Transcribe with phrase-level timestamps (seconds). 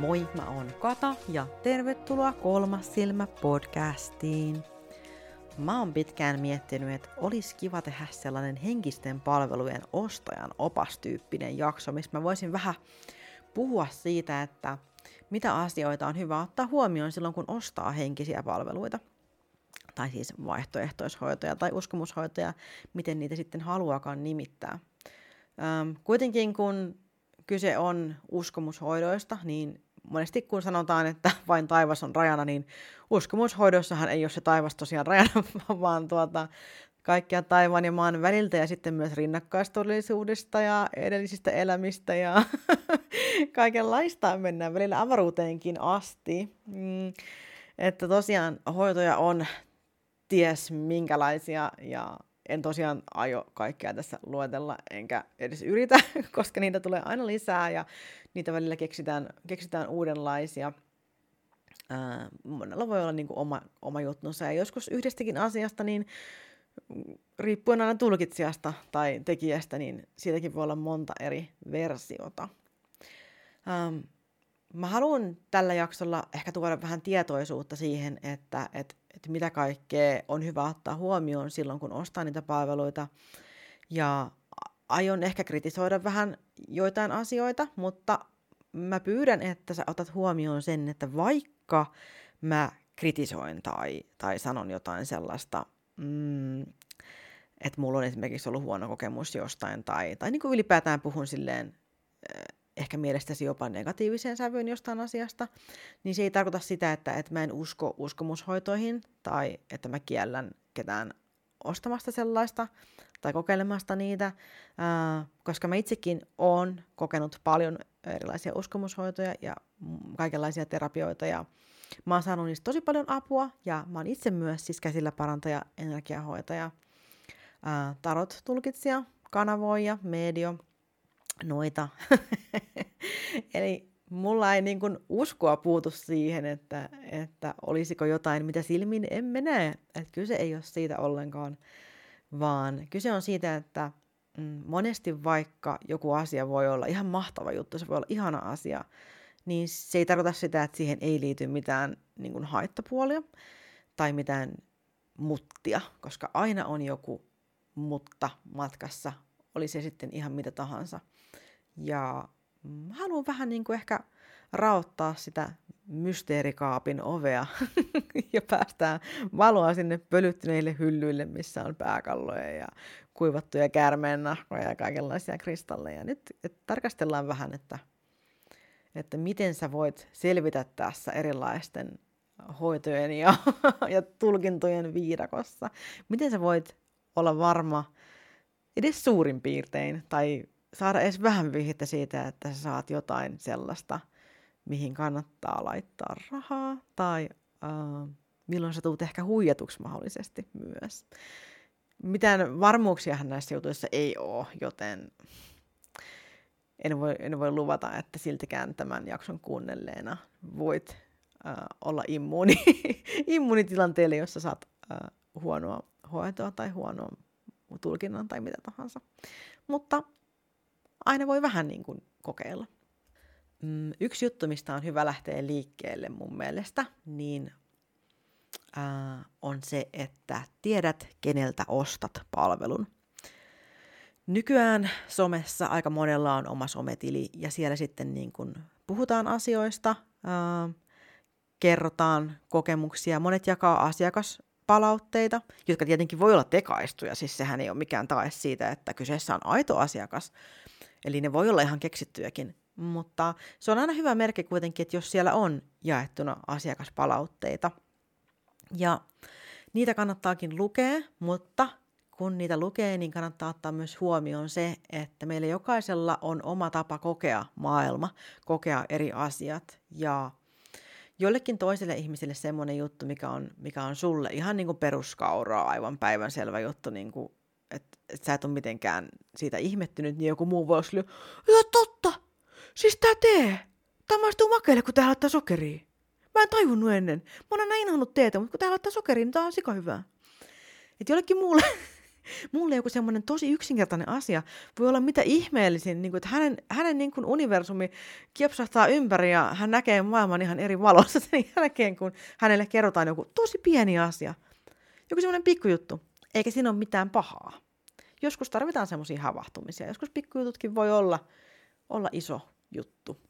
[0.00, 4.64] Moi, mä oon Kata ja tervetuloa Kolmas silmä podcastiin.
[5.58, 12.10] Mä oon pitkään miettinyt, että olisi kiva tehdä sellainen henkisten palvelujen ostajan opastyyppinen jakso, missä
[12.12, 12.74] mä voisin vähän
[13.54, 14.78] puhua siitä, että
[15.30, 18.98] mitä asioita on hyvä ottaa huomioon silloin, kun ostaa henkisiä palveluita.
[19.94, 22.52] Tai siis vaihtoehtoishoitoja tai uskomushoitoja,
[22.94, 24.78] miten niitä sitten haluakaan nimittää.
[26.04, 26.94] Kuitenkin kun
[27.46, 32.66] kyse on uskomushoidoista, niin monesti kun sanotaan, että vain taivas on rajana, niin
[33.10, 35.30] uskomushoidossahan ei ole se taivas tosiaan rajana,
[35.80, 36.48] vaan tuota,
[37.02, 42.42] kaikkia taivaan ja maan väliltä ja sitten myös rinnakkaistodellisuudesta ja edellisistä elämistä ja
[43.52, 46.56] kaikenlaista mennään välillä avaruuteenkin asti.
[46.66, 47.12] Mm,
[47.78, 49.46] että tosiaan hoitoja on
[50.28, 52.16] ties minkälaisia ja
[52.48, 55.96] en tosiaan aio kaikkea tässä luetella, enkä edes yritä,
[56.36, 57.84] koska niitä tulee aina lisää ja
[58.34, 60.72] niitä välillä keksitään, keksitään uudenlaisia.
[61.90, 66.06] Ää, monella voi olla niin kuin oma, oma juttunsa ja joskus yhdestäkin asiasta, niin
[67.38, 72.48] riippuen aina tulkitsijasta tai tekijästä, niin siitäkin voi olla monta eri versiota.
[73.68, 73.98] Ähm,
[74.74, 80.44] mä haluan tällä jaksolla ehkä tuoda vähän tietoisuutta siihen, että, että, että mitä kaikkea on
[80.44, 83.08] hyvä ottaa huomioon silloin, kun ostaa niitä palveluita.
[83.90, 84.30] Ja
[84.90, 86.36] aion ehkä kritisoida vähän
[86.68, 88.18] joitain asioita, mutta
[88.72, 91.92] mä pyydän, että sä otat huomioon sen, että vaikka
[92.40, 96.60] mä kritisoin tai, tai sanon jotain sellaista, mm,
[97.60, 101.72] että mulla on esimerkiksi ollut huono kokemus jostain tai, tai niin kuin ylipäätään puhun silleen
[102.76, 105.48] ehkä mielestäsi jopa negatiiviseen sävyyn jostain asiasta,
[106.04, 110.50] niin se ei tarkoita sitä, että, että mä en usko uskomushoitoihin tai että mä kiellän
[110.74, 111.14] ketään
[111.64, 112.68] ostamasta sellaista
[113.20, 114.32] tai kokeilemasta niitä,
[115.44, 119.56] koska mä itsekin oon kokenut paljon erilaisia uskomushoitoja ja
[120.16, 121.44] kaikenlaisia terapioita ja
[122.04, 125.62] mä oon saanut niistä tosi paljon apua ja mä oon itse myös siis käsillä parantaja,
[125.78, 126.70] energiahoitaja,
[128.02, 130.54] tarot-tulkitsija, kanavoija, medio–
[131.44, 131.88] noita.
[133.54, 139.40] Eli mulla ei niin kuin uskoa puutu siihen, että, että olisiko jotain, mitä silmin emme
[139.40, 139.74] näe.
[139.94, 141.58] Että kyse ei ole siitä ollenkaan,
[142.38, 143.90] vaan kyse on siitä, että
[144.38, 148.84] mm, monesti vaikka joku asia voi olla ihan mahtava juttu, se voi olla ihana asia,
[149.44, 153.22] niin se ei tarkoita sitä, että siihen ei liity mitään niin kuin haittapuolia
[153.96, 154.52] tai mitään
[155.18, 157.30] muttia, koska aina on joku
[157.74, 159.12] mutta matkassa,
[159.54, 161.00] oli se sitten ihan mitä tahansa.
[161.76, 162.28] Ja
[162.90, 164.00] haluan vähän niin kuin ehkä
[164.52, 165.52] raottaa sitä
[165.86, 167.46] mysteerikaapin ovea
[168.32, 169.00] ja päästään
[169.36, 172.66] valoa sinne pölyttyneille hyllyille, missä on pääkalloja ja
[173.14, 176.04] kuivattuja käärmeennahkoja ja kaikenlaisia kristalleja.
[176.04, 177.78] Nyt et tarkastellaan vähän, että,
[178.94, 181.98] että miten sä voit selvitä tässä erilaisten
[182.60, 183.34] hoitojen ja,
[183.94, 185.70] ja tulkintojen viidakossa.
[186.08, 186.76] Miten sä voit
[187.16, 187.92] olla varma
[188.76, 190.44] edes suurin piirtein tai
[190.74, 194.00] saada edes vähän vihjettä siitä, että sä saat jotain sellaista,
[194.64, 197.28] mihin kannattaa laittaa rahaa, tai
[197.64, 198.08] uh,
[198.46, 201.04] milloin sä tulet ehkä huijatuksi mahdollisesti myös.
[202.02, 205.10] Mitään varmuuksiahan näissä jutuissa ei ole, joten
[206.84, 210.16] en voi, en voi luvata, että siltikään tämän jakson kuunnelleena
[210.58, 210.96] voit
[211.46, 211.52] uh,
[211.84, 212.54] olla immuuni,
[213.26, 215.82] immuunitilanteelle, jossa saat uh, huonoa
[216.12, 217.16] hoitoa tai huonoa
[217.80, 219.00] tulkinnan tai mitä tahansa.
[219.66, 220.02] Mutta
[221.04, 222.66] aina voi vähän niin kuin kokeilla.
[223.62, 227.52] Mm, yksi juttu, mistä on hyvä lähteä liikkeelle mun mielestä, niin
[228.78, 232.86] äh, on se, että tiedät, keneltä ostat palvelun.
[234.26, 238.54] Nykyään somessa aika monella on oma sometili ja siellä sitten niin kuin
[238.86, 240.74] puhutaan asioista, äh,
[241.60, 243.20] kerrotaan kokemuksia.
[243.20, 248.70] Monet jakaa asiakaspalautteita, jotka tietenkin voi olla tekaistuja, siis sehän ei ole mikään tae siitä,
[248.70, 250.32] että kyseessä on aito asiakas,
[251.04, 255.10] Eli ne voi olla ihan keksittyjäkin, mutta se on aina hyvä merkki kuitenkin, että jos
[255.10, 257.70] siellä on jaettuna asiakaspalautteita.
[258.76, 259.00] Ja
[259.72, 261.68] niitä kannattaakin lukea, mutta
[262.10, 266.98] kun niitä lukee, niin kannattaa ottaa myös huomioon se, että meillä jokaisella on oma tapa
[266.98, 268.14] kokea maailma,
[268.46, 270.30] kokea eri asiat ja
[271.18, 275.98] jollekin toiselle ihmiselle semmoinen juttu, mikä on, mikä on sulle ihan niin kuin peruskauraa, aivan
[275.98, 277.32] päivänselvä juttu, niin kuin
[277.70, 281.08] että et sä et ole mitenkään siitä ihmettynyt, niin joku muu voisi olla,
[281.48, 282.12] joo totta,
[282.74, 283.58] siis tää tee,
[284.08, 285.80] tää maistuu makeille, kun tää laittaa sokeria.
[286.34, 287.22] Mä en tajunnut ennen.
[287.26, 290.02] Mä oon aina inhonnut teetä, mutta kun tää laittaa sokeria, niin tää on sika hyvää.
[291.00, 291.62] Et jollekin muulle,
[292.52, 294.42] mulle joku semmoinen tosi yksinkertainen asia
[294.78, 297.90] voi olla mitä ihmeellisin, niin kuin, että hänen, hänen niin kuin universumi
[298.34, 303.24] kiepsahtaa ympäri ja hän näkee maailman ihan eri valossa sen jälkeen, kun hänelle kerrotaan joku
[303.34, 304.34] tosi pieni asia.
[305.10, 306.00] Joku semmoinen pikkujuttu,
[306.34, 307.52] eikä siinä ole mitään pahaa.
[308.22, 311.18] Joskus tarvitaan semmoisia havahtumisia, joskus pikkujututkin voi olla,
[311.88, 312.40] olla iso
[312.70, 313.20] juttu.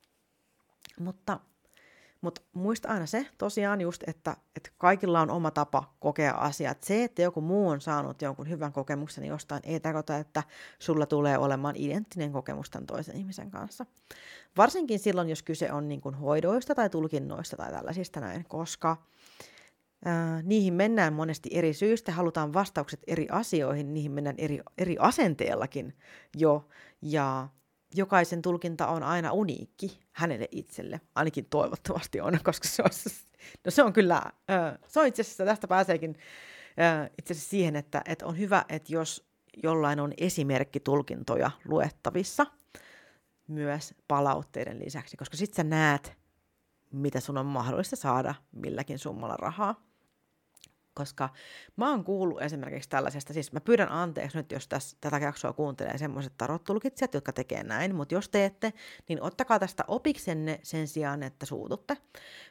[1.00, 1.40] Mutta
[2.20, 6.82] mutta muista aina se tosiaan just, että, että kaikilla on oma tapa kokea asiat.
[6.82, 10.42] Se, että joku muu on saanut jonkun hyvän kokemuksen jostain, ei tarkoita, että
[10.78, 13.86] sulla tulee olemaan identtinen kokemus tämän toisen ihmisen kanssa.
[14.56, 18.96] Varsinkin silloin, jos kyse on niin kuin hoidoista tai tulkinnoista tai tällaisista näin, koska
[20.04, 25.96] ää, niihin mennään monesti eri syistä, halutaan vastaukset eri asioihin, niihin mennään eri, eri asenteellakin
[26.36, 26.68] jo,
[27.02, 27.48] ja
[27.94, 31.00] jokaisen tulkinta on aina uniikki hänelle itselle.
[31.14, 32.90] Ainakin toivottavasti on, koska se on,
[33.64, 34.22] no se on kyllä,
[34.86, 36.16] se on itse asiassa, tästä pääseekin
[37.18, 39.30] itse asiassa siihen, että, että on hyvä, että jos
[39.62, 42.46] jollain on esimerkkitulkintoja luettavissa
[43.48, 46.12] myös palautteiden lisäksi, koska sitten sä näet,
[46.92, 49.89] mitä sun on mahdollista saada milläkin summalla rahaa
[51.00, 51.28] koska
[51.76, 55.98] mä oon kuullut esimerkiksi tällaisesta, siis mä pyydän anteeksi nyt, jos täs, tätä jaksoa kuuntelee
[55.98, 58.72] semmoiset tarottulkitsijat, jotka tekee näin, mutta jos teette,
[59.08, 61.96] niin ottakaa tästä opiksenne sen sijaan, että suututte.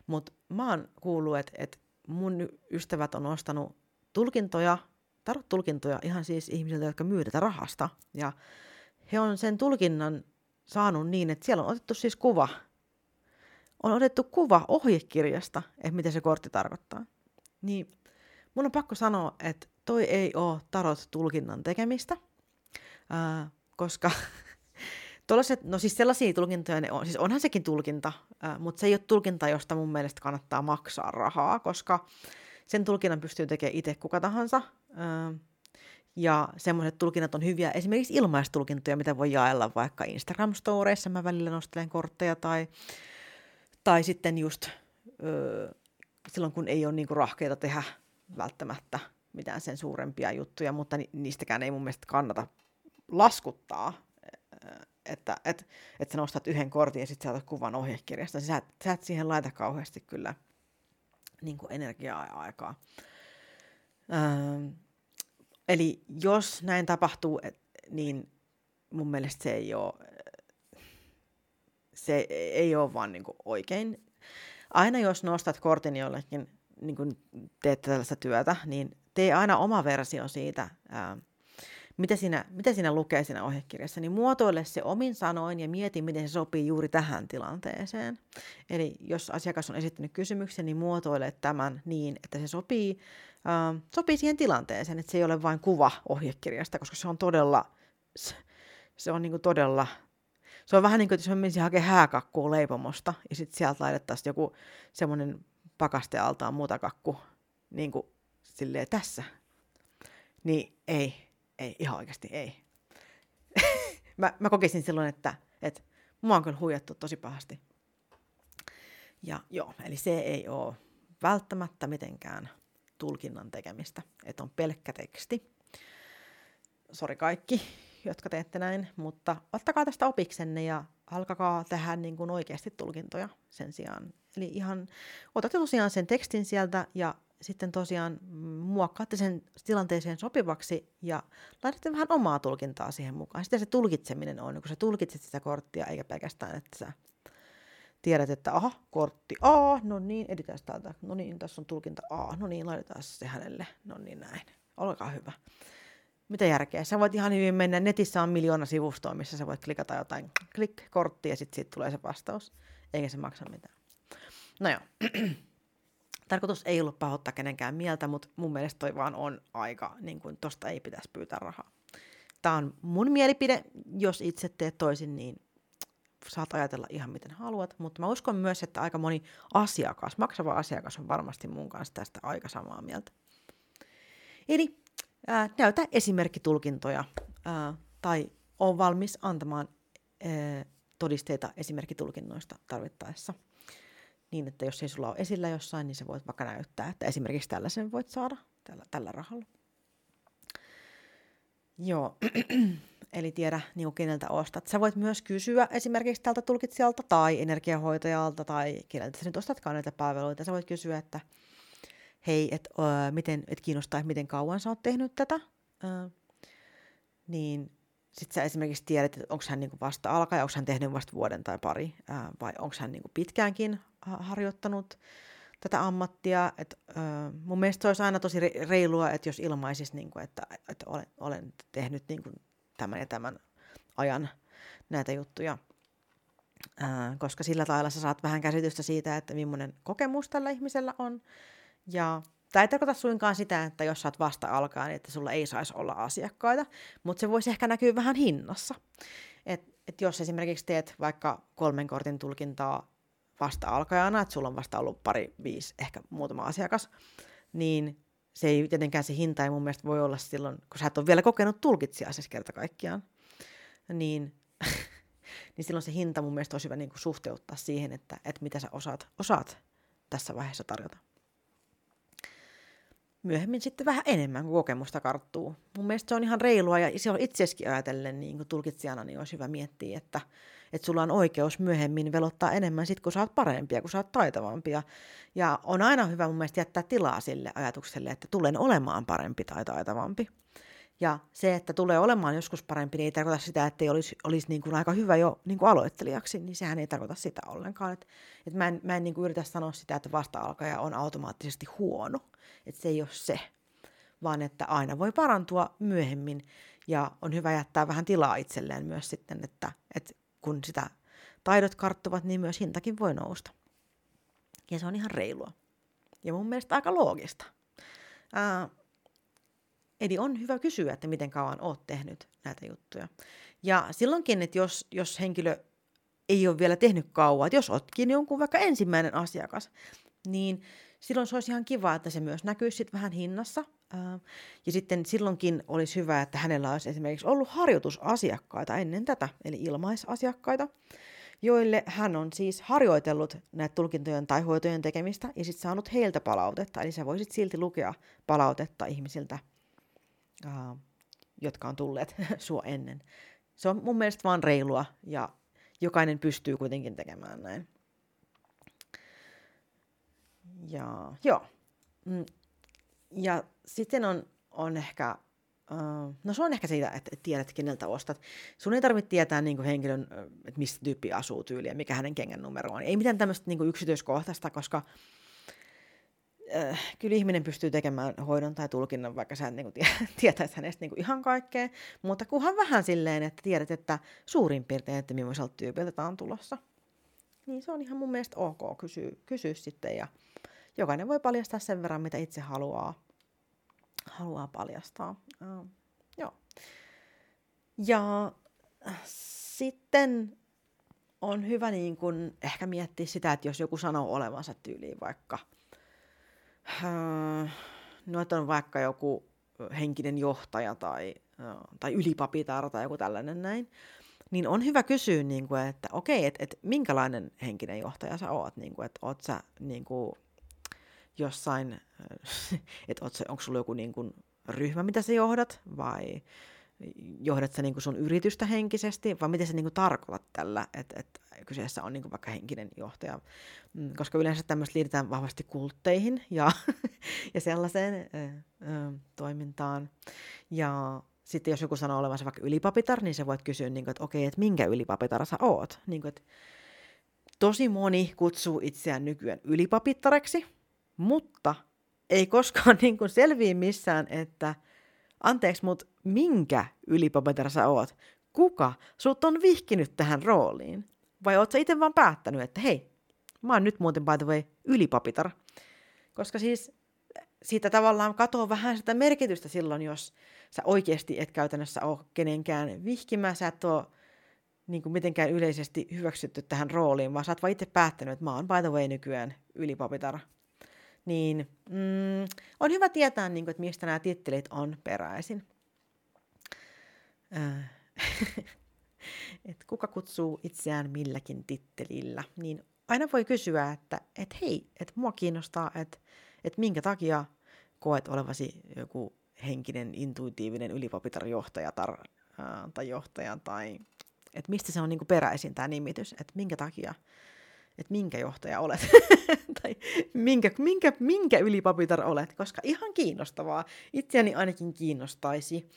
[0.08, 3.76] Mutta mä oon kuullut, että et mun ystävät on ostanut
[4.14, 4.78] tulkintoja,
[5.26, 8.32] tarot-tulkintoja ihan siis ihmisiltä, jotka myy rahasta, ja
[9.12, 10.24] he on sen tulkinnan
[10.66, 12.48] saanut niin, että siellä on otettu siis kuva,
[13.84, 17.06] on otettu kuva ohjekirjasta, että mitä se kortti tarkoittaa.
[17.62, 17.88] Niin
[18.56, 22.18] mun on pakko sanoa, että toi ei ole tarot-tulkinnan tekemistä,
[23.10, 24.12] ää, koska
[25.28, 28.12] Tuollaiset, no siis sellaisia tulkintoja ne on, siis onhan sekin tulkinta,
[28.42, 32.06] ää, mutta se ei ole tulkinta, josta mun mielestä kannattaa maksaa rahaa, koska
[32.68, 34.62] sen tulkinnan pystyy tekemään itse kuka tahansa.
[34.96, 35.34] Ää,
[36.16, 41.90] ja semmoiset tulkinnat on hyviä, esimerkiksi ilmaistulkintoja, mitä voi jaella vaikka Instagram-storeissa, mä välillä nostelen
[41.90, 42.68] kortteja, tai,
[43.84, 44.70] tai sitten just
[45.24, 45.72] öö,
[46.32, 47.84] silloin, kun ei ole niinku rahkeita tehdä
[48.38, 49.00] välttämättä
[49.34, 52.48] mitään sen suurempia juttuja, mutta ni- niistäkään ei mun mielestä kannata
[53.08, 53.94] laskuttaa,
[55.06, 55.68] että et,
[56.00, 58.40] et sä nostat yhden kortin ja sitten sä otat kuvan ohjekirjasta.
[58.40, 60.36] Sä, sä et siihen laita kauheasti kyllä
[61.42, 62.80] niin kuin energiaa ja aikaa.
[64.14, 64.68] Ähm,
[65.68, 67.58] eli jos näin tapahtuu, et,
[67.90, 68.32] niin
[68.90, 69.94] mun mielestä se ei ole,
[71.94, 74.04] se ei ole vaan niin kuin oikein.
[74.74, 77.18] Aina jos nostat kortin jollekin niin kun
[77.62, 81.18] teet tällaista työtä, niin tee aina oma versio siitä, ää,
[81.98, 86.28] mitä, siinä, mitä siinä lukee siinä ohjekirjassa, niin muotoile se omin sanoin ja mieti, miten
[86.28, 88.20] se sopii juuri tähän tilanteeseen.
[88.70, 93.00] Eli jos asiakas on esittänyt kysymyksen, niin muotoile tämän niin, että se sopii,
[93.46, 97.72] ää, sopii siihen tilanteeseen, että se ei ole vain kuva ohjekirjasta, koska se on todella,
[98.98, 99.88] se on niin todella
[100.70, 104.30] se on vähän niin kuin, jos mä menisin hakemaan hääkakkua leipomosta ja sitten sieltä laitettaisiin
[104.30, 104.56] joku
[104.94, 105.46] semmoinen
[105.80, 107.18] pakastealtaan mutakakku
[107.70, 108.08] niin kuin
[108.44, 109.24] silleen tässä.
[110.44, 112.64] Niin ei, ei, ihan oikeasti ei.
[114.18, 115.82] mä, mä kokisin silloin, että, että
[116.22, 117.60] mua on kyllä huijattu tosi pahasti.
[119.24, 120.76] Ja joo, eli se ei ole
[121.24, 122.50] välttämättä mitenkään
[122.98, 125.56] tulkinnan tekemistä, että on pelkkä teksti.
[126.92, 127.62] Sori kaikki,
[128.06, 133.74] jotka teette näin, mutta ottakaa tästä opiksenne ja alkakaa tehdä niin kuin oikeasti tulkintoja sen
[133.74, 134.14] sijaan.
[134.38, 134.88] Eli ihan
[135.36, 138.20] otatte tosiaan sen tekstin sieltä ja sitten tosiaan
[138.62, 141.24] muokkaatte sen tilanteeseen sopivaksi ja
[141.64, 143.44] laitatte vähän omaa tulkintaa siihen mukaan.
[143.44, 146.92] Sitten se tulkitseminen on, kun sä tulkitset sitä korttia, eikä pelkästään, että sä
[148.02, 152.36] tiedät, että aha, kortti A, no niin, editään täältä, no niin, tässä on tulkinta A,
[152.36, 154.42] no niin, laitetaan se hänelle, no niin näin,
[154.78, 155.32] olkaa hyvä.
[156.30, 156.84] Mitä järkeä?
[156.84, 160.32] Sä voit ihan hyvin mennä, netissä on miljoona sivustoa, missä sä voit klikata jotain.
[160.56, 162.54] Klik-korttia ja sitten siitä tulee se vastaus,
[162.94, 163.79] eikä se maksa mitään.
[164.60, 164.80] No joo,
[166.28, 170.38] tarkoitus ei ollut pahoittaa kenenkään mieltä, mutta mun mielestä toi vaan on aika, niin kuin
[170.42, 171.72] tosta ei pitäisi pyytää rahaa.
[172.42, 173.64] Tämä on mun mielipide,
[173.98, 175.42] jos itse teet toisin, niin
[176.28, 179.24] saat ajatella ihan miten haluat, mutta mä uskon myös, että aika moni
[179.54, 183.12] asiakas, maksava asiakas on varmasti mun kanssa tästä aika samaa mieltä.
[184.50, 184.80] Eli
[185.28, 187.04] ää, näytä esimerkkitulkintoja
[187.46, 189.68] ää, tai on valmis antamaan
[190.24, 190.66] ää,
[191.00, 193.34] todisteita esimerkkitulkinnoista tarvittaessa.
[194.32, 197.50] Niin, että jos ei sulla ole esillä jossain, niin sä voit vaikka näyttää, että esimerkiksi
[197.50, 199.46] tällaisen voit saada tällä, tällä rahalla.
[201.78, 202.18] Joo,
[203.14, 204.68] eli tiedä niin keneltä ostat.
[204.68, 209.92] Sä voit myös kysyä esimerkiksi tältä tulkitsijalta tai energiahoitajalta tai keneltä sä nyt ostatkaan näitä
[209.92, 210.44] palveluita.
[210.44, 211.20] Sä voit kysyä, että
[212.28, 215.36] hei, että uh, miten, et kiinnostaa, miten kauan sä oot tehnyt tätä.
[215.36, 216.12] Uh,
[217.28, 217.72] niin
[218.20, 221.44] sitten sä esimerkiksi tiedät, että onko hän niinku vasta alkaja, onko hän tehnyt vasta vuoden
[221.44, 225.00] tai pari, ää, vai onko hän niinku pitkäänkin harjoittanut
[225.60, 226.52] tätä ammattia.
[226.58, 230.86] Et, ää, mun mielestä se olisi aina tosi reilua, että jos ilmaisisi, niinku, että, että
[230.86, 232.32] olen, olen tehnyt niinku
[232.78, 233.40] tämän ja tämän
[233.98, 234.30] ajan
[234.90, 235.58] näitä juttuja.
[236.80, 241.22] Ää, koska sillä lailla sä saat vähän käsitystä siitä, että millainen kokemus tällä ihmisellä on.
[241.88, 245.46] Ja Tämä ei tarkoita suinkaan sitä, että jos saat vasta alkaa, niin että sulla ei
[245.46, 246.66] saisi olla asiakkaita,
[247.04, 248.76] mutta se voisi ehkä näkyä vähän hinnassa.
[249.46, 252.92] Et, et jos esimerkiksi teet vaikka kolmen kortin tulkintaa
[253.40, 256.90] vasta alkajana, että sulla on vasta ollut pari, viisi, ehkä muutama asiakas,
[257.54, 258.04] niin
[258.34, 261.06] se ei tietenkään se hinta ei mun mielestä voi olla silloin, kun sä et ole
[261.06, 263.04] vielä kokenut tulkitsijaa siis kerta kaikkiaan,
[263.94, 264.34] niin,
[265.58, 268.60] niin silloin se hinta mun mielestä olisi hyvä niin kuin suhteuttaa siihen, että, että mitä
[268.60, 269.58] sä osaat, osaat
[270.10, 270.98] tässä vaiheessa tarjota
[273.24, 275.56] myöhemmin sitten vähän enemmän, kun kokemusta karttuu.
[275.78, 279.20] Mun mielestä se on ihan reilua ja se on itsekin ajatellen niin kuin tulkitsijana, niin
[279.20, 280.22] olisi hyvä miettiä, että,
[280.74, 284.12] että sulla on oikeus myöhemmin velottaa enemmän sit, kun sä oot parempia, kun sä oot
[284.12, 284.84] taitavampia.
[285.36, 289.66] Ja on aina hyvä mun mielestä jättää tilaa sille ajatukselle, että tulen olemaan parempi tai
[289.66, 290.28] taitavampi.
[291.00, 294.48] Ja se, että tulee olemaan joskus parempi, niin ei tarkoita sitä, että ei olisi, olisi
[294.50, 297.94] niin kuin aika hyvä jo niin kuin aloittelijaksi, niin sehän ei tarkoita sitä ollenkaan.
[297.94, 298.08] Et,
[298.48, 302.20] et mä en, mä en niin kuin yritä sanoa sitä, että vasta-alkaja on automaattisesti huono,
[302.66, 303.40] että se ei ole se,
[304.24, 306.48] vaan että aina voi parantua myöhemmin
[306.88, 310.90] ja on hyvä jättää vähän tilaa itselleen myös sitten, että, että kun sitä
[311.44, 313.52] taidot karttuvat, niin myös hintakin voi nousta.
[314.72, 315.52] Ja se on ihan reilua.
[316.24, 317.46] Ja mun mielestä aika loogista.
[318.34, 318.70] Ää,
[320.02, 323.08] Eli on hyvä kysyä, että miten kauan oot tehnyt näitä juttuja.
[323.64, 325.58] Ja silloinkin, että jos, jos henkilö
[326.30, 329.70] ei ole vielä tehnyt kauan, että jos otkin jonkun vaikka ensimmäinen asiakas,
[330.28, 330.62] niin
[331.00, 333.66] silloin se olisi ihan kiva, että se myös näkyisi sitten vähän hinnassa.
[334.66, 340.68] Ja sitten silloinkin olisi hyvä, että hänellä olisi esimerkiksi ollut harjoitusasiakkaita ennen tätä, eli ilmaisasiakkaita,
[341.42, 346.82] joille hän on siis harjoitellut näitä tulkintojen tai hoitojen tekemistä ja sitten saanut heiltä palautetta.
[346.82, 347.94] Eli sä voisit silti lukea
[348.28, 349.40] palautetta ihmisiltä
[350.46, 350.78] uh,
[351.42, 353.04] jotka on tulleet sua ennen.
[353.56, 355.30] Se on mun mielestä vaan reilua ja
[355.82, 357.68] jokainen pystyy kuitenkin tekemään näin.
[360.68, 361.46] Ja joo.
[362.06, 362.26] Mm.
[363.12, 365.16] Ja sitten on, on ehkä,
[365.72, 368.22] uh, no se on ehkä siitä, että tiedät keneltä ostat.
[368.58, 370.08] Sun ei tarvitse tietää niin henkilön,
[370.46, 372.82] että mistä tyyppi asuu tyyliä, mikä hänen kengän numero on.
[372.82, 374.82] Ei mitään tämmöistä niin yksityiskohtaista, koska
[376.56, 379.88] äh, kyllä ihminen pystyy tekemään hoidon tai tulkinnan, vaikka sä niin kuin,
[380.20, 381.70] tietäisi hänestä niin ihan kaikkea,
[382.02, 386.58] mutta kunhan vähän silleen, että tiedät, että suurin piirtein, että millaiselta tyypiltä tämä on tulossa.
[387.46, 390.08] Niin se on ihan mun mielestä ok kysyä, kysyä sitten ja
[390.78, 393.04] jokainen voi paljastaa sen verran, mitä itse haluaa,
[394.06, 395.22] haluaa paljastaa.
[395.42, 395.68] Uh,
[396.18, 396.34] joo.
[397.86, 398.32] Ja
[399.06, 400.38] sitten
[401.22, 405.40] on hyvä niin kun ehkä miettiä sitä, että jos joku sanoo olevansa tyyliin vaikka–
[408.06, 409.30] no, että on vaikka joku
[409.80, 413.72] henkinen johtaja tai, äh, tai ylipapitar tai joku tällainen näin,
[414.32, 418.58] niin on hyvä kysyä, niin kuin, että okei, että, että minkälainen henkinen johtaja sä oot,
[418.58, 420.12] niin kuin, että oot sä niin kuin,
[421.18, 424.14] jossain, äh, että onko sulla joku niin kuin,
[424.50, 426.22] ryhmä, mitä sä johdat, vai
[427.20, 431.00] johdat sä niin kuin sun yritystä henkisesti, vai miten sä niin kuin tarkoitat tällä, että,
[431.00, 433.20] että kyseessä on niin kuin vaikka henkinen johtaja,
[433.74, 436.52] mm, koska yleensä tämmöistä liitetään vahvasti kultteihin ja,
[437.34, 439.90] ja sellaiseen ö, ö, toimintaan.
[440.52, 444.04] Ja sitten jos joku sanoo olevansa vaikka ylipapitar, niin sä voit kysyä, niin kuin, että
[444.04, 445.80] okei, että minkä ylipapitar sä oot?
[445.88, 446.22] Niin kuin, että
[447.40, 450.46] tosi moni kutsuu itseään nykyään ylipapittareksi,
[450.98, 451.56] mutta
[452.10, 454.56] ei koskaan niin kuin selviä missään, että
[455.24, 457.96] anteeksi, mutta minkä ylipapitar sä oot?
[458.34, 460.90] Kuka sut on vihkinyt tähän rooliin?
[461.24, 462.92] Vai oot sä itse vaan päättänyt, että hei,
[463.42, 465.30] mä oon nyt muuten by the way ylipapitar.
[466.14, 466.72] Koska siis
[467.44, 470.14] siitä tavallaan katoaa vähän sitä merkitystä silloin, jos
[470.52, 473.86] sä oikeasti et käytännössä ole kenenkään vihkimä, sä et ole
[474.68, 478.36] niin kuin mitenkään yleisesti hyväksytty tähän rooliin, vaan sä oot vaan itse päättänyt, että mä
[478.36, 480.20] oon by the way nykyään ylipapitar.
[481.10, 482.28] Niin mm,
[482.60, 485.48] on hyvä tietää, niin kuin, että mistä nämä tittelit on peräisin.
[487.38, 487.72] Äh.
[489.68, 495.72] kuka kutsuu itseään milläkin tittelillä, niin aina voi kysyä, että et hei, että mua kiinnostaa,
[495.76, 495.98] että
[496.44, 497.26] et minkä takia
[497.80, 499.14] koet olevasi joku
[499.48, 501.98] henkinen, intuitiivinen ylipapitarjohtaja tar,
[502.40, 503.80] ää, tai johtaja, tai
[504.34, 506.94] että mistä se on niinku peräisin tämä nimitys, että minkä takia,
[507.78, 508.80] että minkä johtaja olet,
[509.62, 509.76] tai
[510.14, 515.70] minkä, minkä, minkä ylipapitar olet, koska ihan kiinnostavaa, itseäni ainakin kiinnostaisi.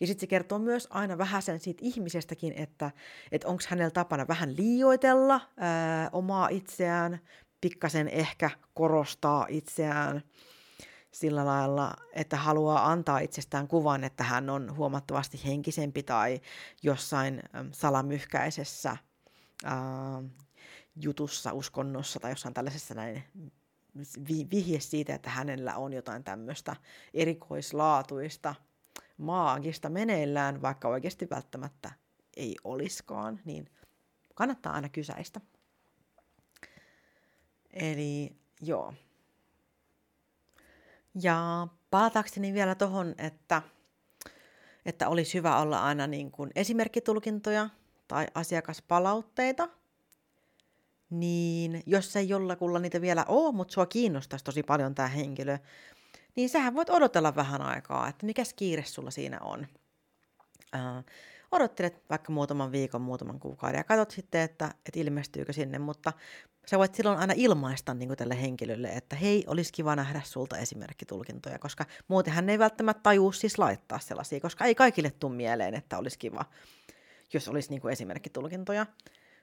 [0.00, 2.90] Ja sitten se kertoo myös aina vähän sen siitä ihmisestäkin, että,
[3.32, 7.18] että onko hänellä tapana vähän liioitella ää, omaa itseään,
[7.60, 10.22] pikkasen ehkä korostaa itseään
[11.10, 16.40] sillä lailla, että haluaa antaa itsestään kuvan, että hän on huomattavasti henkisempi tai
[16.82, 18.96] jossain salamyhkäisessä
[19.64, 20.22] ää,
[21.02, 23.24] jutussa, uskonnossa tai jossain tällaisessa näin
[24.50, 26.76] vihje siitä, että hänellä on jotain tämmöistä
[27.14, 28.54] erikoislaatuista,
[29.18, 31.90] maagista meneillään, vaikka oikeasti välttämättä
[32.36, 33.70] ei oliskaan, niin
[34.34, 35.40] kannattaa aina kysäistä.
[37.72, 38.94] Eli joo.
[41.22, 43.62] Ja palatakseni vielä tuohon, että,
[44.86, 47.68] että olisi hyvä olla aina niin kuin esimerkkitulkintoja
[48.08, 49.68] tai asiakaspalautteita,
[51.10, 55.58] niin jos ei jollakulla niitä vielä ole, mutta sua kiinnostaisi tosi paljon tämä henkilö,
[56.36, 59.66] niin sähän voit odotella vähän aikaa, että mikä kiire sulla siinä on.
[60.74, 61.04] Äh,
[61.52, 66.12] odottelet vaikka muutaman viikon, muutaman kuukauden ja katsot sitten, että, että ilmestyykö sinne, mutta
[66.66, 70.58] sä voit silloin aina ilmaista niin kuin tälle henkilölle, että hei, olisi kiva nähdä sulta
[70.58, 75.74] esimerkkitulkintoja, koska muuten hän ei välttämättä tajuu siis laittaa sellaisia, koska ei kaikille tule mieleen,
[75.74, 76.44] että olisi kiva,
[77.32, 78.86] jos olisi niin kuin esimerkkitulkintoja.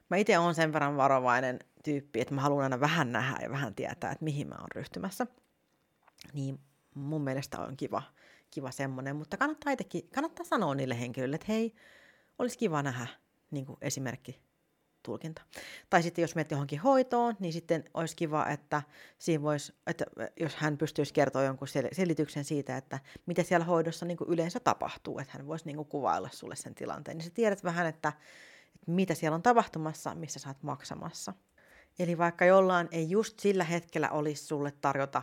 [0.09, 3.75] Mä itse olen sen verran varovainen tyyppi, että mä haluan aina vähän nähdä ja vähän
[3.75, 5.27] tietää, että mihin mä oon ryhtymässä.
[6.33, 6.59] Niin
[6.95, 8.03] mun mielestä on kiva,
[8.51, 11.75] kiva semmoinen, mutta kannattaa itsekin, kannattaa sanoa niille henkilöille, että hei,
[12.39, 13.07] olisi kiva nähdä
[13.51, 14.41] niin kuin esimerkki
[15.03, 15.41] tulkinta.
[15.89, 18.81] Tai sitten jos menet johonkin hoitoon, niin sitten olisi kiva, että,
[19.17, 20.05] siinä vois, että
[20.39, 24.59] jos hän pystyisi kertoa jonkun sel- selityksen siitä, että mitä siellä hoidossa niin kuin yleensä
[24.59, 28.13] tapahtuu, että hän voisi niin kuin kuvailla sulle sen tilanteen, niin sä tiedät vähän, että
[28.87, 31.33] mitä siellä on tapahtumassa, missä sä oot maksamassa.
[31.99, 35.21] Eli vaikka jollain ei just sillä hetkellä olisi sulle tarjota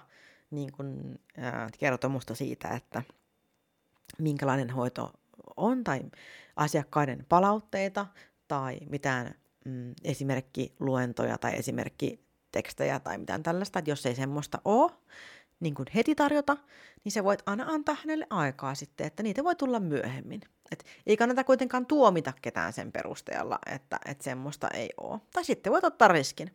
[0.51, 3.03] niin kuin, äh, kertomusta siitä, että
[4.18, 5.12] minkälainen hoito
[5.57, 6.01] on, tai
[6.57, 8.07] asiakkaiden palautteita,
[8.48, 14.92] tai mitään mm, esimerkkiluentoja tai esimerkkitekstejä tai mitään tällaista, että jos ei semmoista ole
[15.61, 16.57] niin kuin heti tarjota,
[17.05, 20.40] niin se voit aina antaa hänelle aikaa sitten, että niitä voi tulla myöhemmin.
[20.72, 25.20] Et ei kannata kuitenkaan tuomita ketään sen perusteella, että, että semmoista ei ole.
[25.32, 26.50] Tai sitten voit ottaa riskin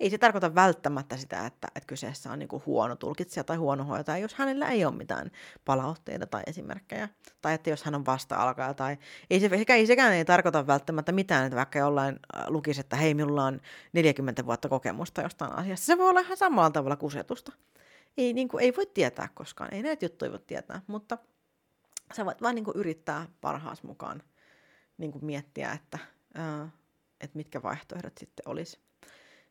[0.00, 3.84] ei se tarkoita välttämättä sitä, että, että kyseessä on niin kuin huono tulkitsija tai huono
[3.84, 5.30] hoitaja, jos hänellä ei ole mitään
[5.64, 7.08] palautteita tai esimerkkejä.
[7.42, 8.74] Tai että jos hän on vasta-alkaja.
[8.74, 8.96] Tai
[9.30, 13.14] ei se, ei sekään ei tarkoita välttämättä mitään, että vaikka jollain äh, lukisi, että hei,
[13.14, 13.60] minulla on
[13.92, 15.86] 40 vuotta kokemusta jostain asiasta.
[15.86, 17.52] Se voi olla ihan samalla tavalla kusetusta.
[18.16, 21.18] Ei, niin kuin, ei voi tietää koskaan, ei näitä juttuja voi tietää, mutta
[22.16, 24.22] sä voit vaan niin kuin yrittää parhaas mukaan
[24.98, 25.98] niin kuin miettiä, että,
[26.34, 26.68] ää,
[27.20, 28.78] että mitkä vaihtoehdot sitten olisi.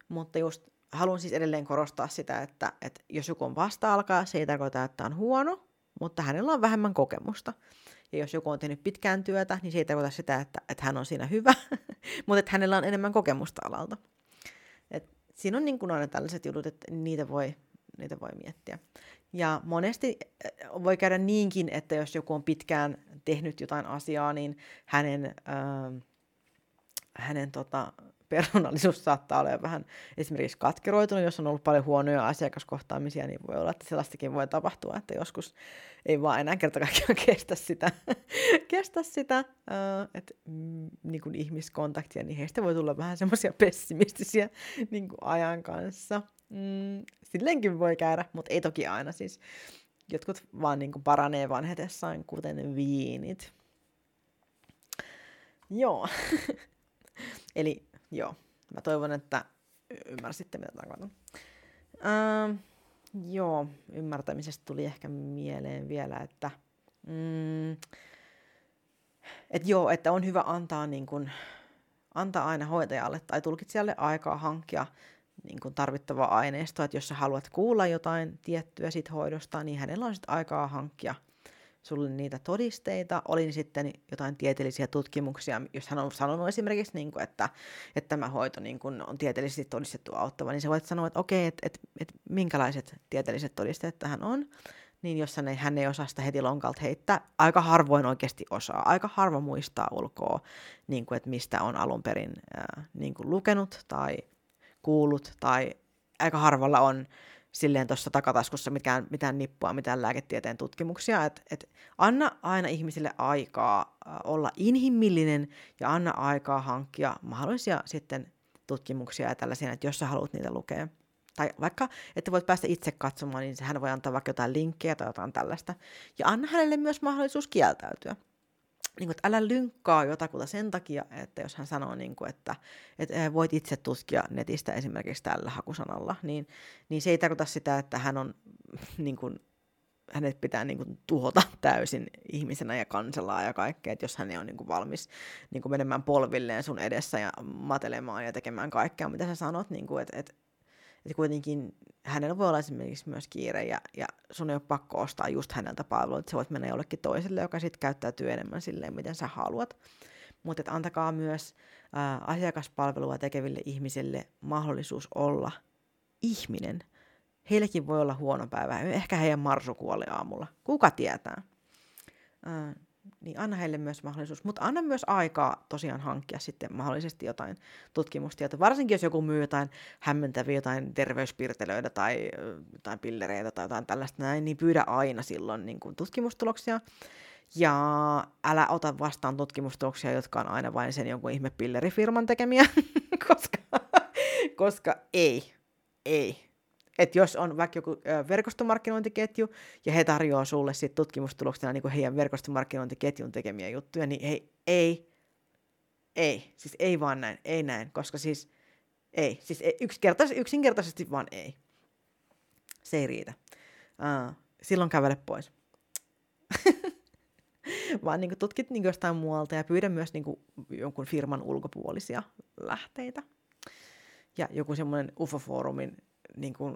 [0.10, 4.46] Mutta just haluan siis edelleen korostaa sitä, että, että jos joku on vasta-alkaa, se ei
[4.46, 5.67] tarkoita, että on huono,
[6.00, 7.54] mutta hänellä on vähemmän kokemusta.
[8.12, 10.98] Ja jos joku on tehnyt pitkään työtä, niin se ei tarkoita sitä, että, että hän
[10.98, 11.54] on siinä hyvä,
[12.26, 13.98] mutta että hänellä on enemmän kokemusta alalta.
[14.91, 17.56] Et siinä on niin kuin aina tällaiset jutut, että niitä voi,
[17.98, 18.80] niitä voi miettiä.
[19.34, 24.58] Ja monesti äh, voi käydä niinkin, että jos joku on pitkään tehnyt jotain asiaa, niin
[24.86, 26.02] hänen, äh,
[27.18, 27.94] hänen tota,
[28.30, 29.86] persoonallisuus saattaa olla vähän
[30.18, 34.96] esimerkiksi katkeroitunut, jos on ollut paljon huonoja asiakaskohtaamisia, niin voi olla, että sellaistakin voi tapahtua,
[34.98, 35.56] että joskus
[36.06, 37.92] ei vaan enää kerta kaikkiaan kestä sitä,
[38.68, 39.46] kestä sitä
[40.13, 44.50] että mm, niin kuin ihmiskontaktia, niin heistä voi tulla vähän semmoisia pessimistisiä
[44.92, 46.22] niin kuin ajan kanssa.
[46.50, 49.40] Mm, silleenkin voi käydä, mutta ei toki aina siis.
[50.12, 53.54] Jotkut vaan niin paranee vanhetessaan, kuten viinit.
[55.70, 56.08] Joo.
[57.56, 58.36] Eli Joo,
[58.74, 59.46] mä toivon, että
[60.06, 61.12] ymmärsitte, mitä tarkoitan.
[62.06, 62.58] Ähm,
[63.30, 66.52] joo, ymmärtämisestä tuli ehkä mieleen vielä, että
[67.08, 67.72] mm,
[69.52, 71.30] et joo, että on hyvä antaa, niin kun,
[72.16, 74.86] antaa aina hoitajalle tai tulkitsijalle aikaa hankkia
[75.48, 80.06] niin kun tarvittavaa aineistoa, että jos sä haluat kuulla jotain tiettyä sit hoidosta, niin hänellä
[80.06, 81.16] on sitten aikaa hankkia–
[81.88, 87.24] sulle niitä todisteita, oli sitten jotain tieteellisiä tutkimuksia, jos hän on sanonut esimerkiksi, niin kuin,
[87.24, 87.50] että,
[87.96, 91.46] että tämä hoito niin kuin on tieteellisesti todistettu auttava, niin sä voit sanoa, että okei,
[91.46, 94.46] että, että, että minkälaiset tieteelliset todisteet tähän on,
[95.02, 98.90] niin jos hän ei, hän ei osaa sitä heti lonkalta heittää, aika harvoin oikeasti osaa,
[98.90, 100.42] aika harva muistaa ulkoa,
[100.88, 104.18] niin kuin, että mistä on alun perin äh, niin kuin lukenut tai
[104.82, 105.72] kuullut, tai
[106.20, 107.06] aika harvalla on
[107.52, 111.26] silleen tuossa takataskussa mitään, mitään nippua, mitään lääketieteen tutkimuksia.
[111.26, 115.48] Et, et anna aina ihmisille aikaa olla inhimillinen
[115.80, 118.34] ja anna aikaa hankkia mahdollisia sitten
[118.68, 120.88] tutkimuksia ja tällaisia, että jos sä haluat niitä lukea,
[121.36, 125.08] tai vaikka, että voit päästä itse katsomaan, niin hän voi antaa vaikka jotain linkkejä tai
[125.08, 125.76] jotain tällaista.
[126.20, 128.16] Ja anna hänelle myös mahdollisuus kieltäytyä.
[129.00, 132.56] Niin kuin, että älä lynkkaa jotakuta sen takia, että jos hän sanoo, niin kuin, että,
[133.00, 136.48] että voit itse tutkia netistä esimerkiksi tällä hakusanalla, niin,
[136.90, 138.36] niin se ei tarkoita sitä, että hän on
[138.98, 139.40] niin kuin,
[140.13, 144.38] hänet pitää niin kuin, tuhota täysin ihmisenä ja kansalaa ja kaikkea, että jos hän ei
[144.38, 145.10] ole niin kuin, valmis
[145.52, 149.88] niin kuin, menemään polvilleen sun edessä ja matelemaan ja tekemään kaikkea, mitä sä sanot, niin
[149.88, 150.34] kuin, että, että,
[151.08, 155.30] että kuitenkin hänellä voi olla esimerkiksi myös kiire ja, ja sun ei ole pakko ostaa
[155.30, 159.15] just häneltä palveluita, että sä voit mennä jollekin toiselle, joka sitten käyttäytyy enemmän silleen, miten
[159.15, 159.78] sä haluat.
[160.43, 161.56] Mutta antakaa myös
[161.93, 165.52] ää, asiakaspalvelua tekeville ihmisille mahdollisuus olla
[166.22, 166.80] ihminen–
[167.50, 168.80] heillekin voi olla huono päivä.
[168.80, 170.48] Ehkä heidän marsu kuoli aamulla.
[170.63, 171.41] Kuka tietää?
[172.46, 172.76] Ää,
[173.22, 177.58] niin anna heille myös mahdollisuus, mutta anna myös aikaa tosiaan hankkia sitten mahdollisesti jotain
[177.93, 178.60] tutkimustietoa.
[178.60, 182.30] Varsinkin jos joku myy jotain hämmentäviä, jotain terveyspirtelöitä tai
[182.74, 186.82] jotain pillereitä tai jotain tällaista näin, niin pyydä aina silloin niin kuin tutkimustuloksia.
[187.56, 187.74] Ja
[188.43, 192.65] älä ota vastaan tutkimustuloksia, jotka on aina vain sen jonkun ihme pillerifirman tekemiä,
[193.28, 193.58] koska,
[194.56, 195.54] koska ei,
[196.06, 196.47] ei,
[196.98, 199.50] että jos on vaikka joku verkostomarkkinointiketju
[199.86, 205.12] ja he tarjoaa sulle sit tutkimustuloksena niin heidän verkostomarkkinointiketjun tekemiä juttuja, niin hei, ei,
[206.16, 208.50] ei, siis ei vaan näin, ei näin, koska siis
[209.14, 211.56] ei, siis yksinkertaisesti, yksinkertaisesti vaan ei.
[212.84, 213.34] Se ei riitä.
[214.00, 215.52] Uh, silloin kävele pois.
[218.06, 220.26] vaan niin tutkit niin jostain muualta ja pyydä myös niin
[220.70, 222.24] jonkun firman ulkopuolisia
[222.62, 223.24] lähteitä.
[224.38, 225.98] Ja joku semmoinen UFO-foorumin
[226.38, 226.76] niin kuin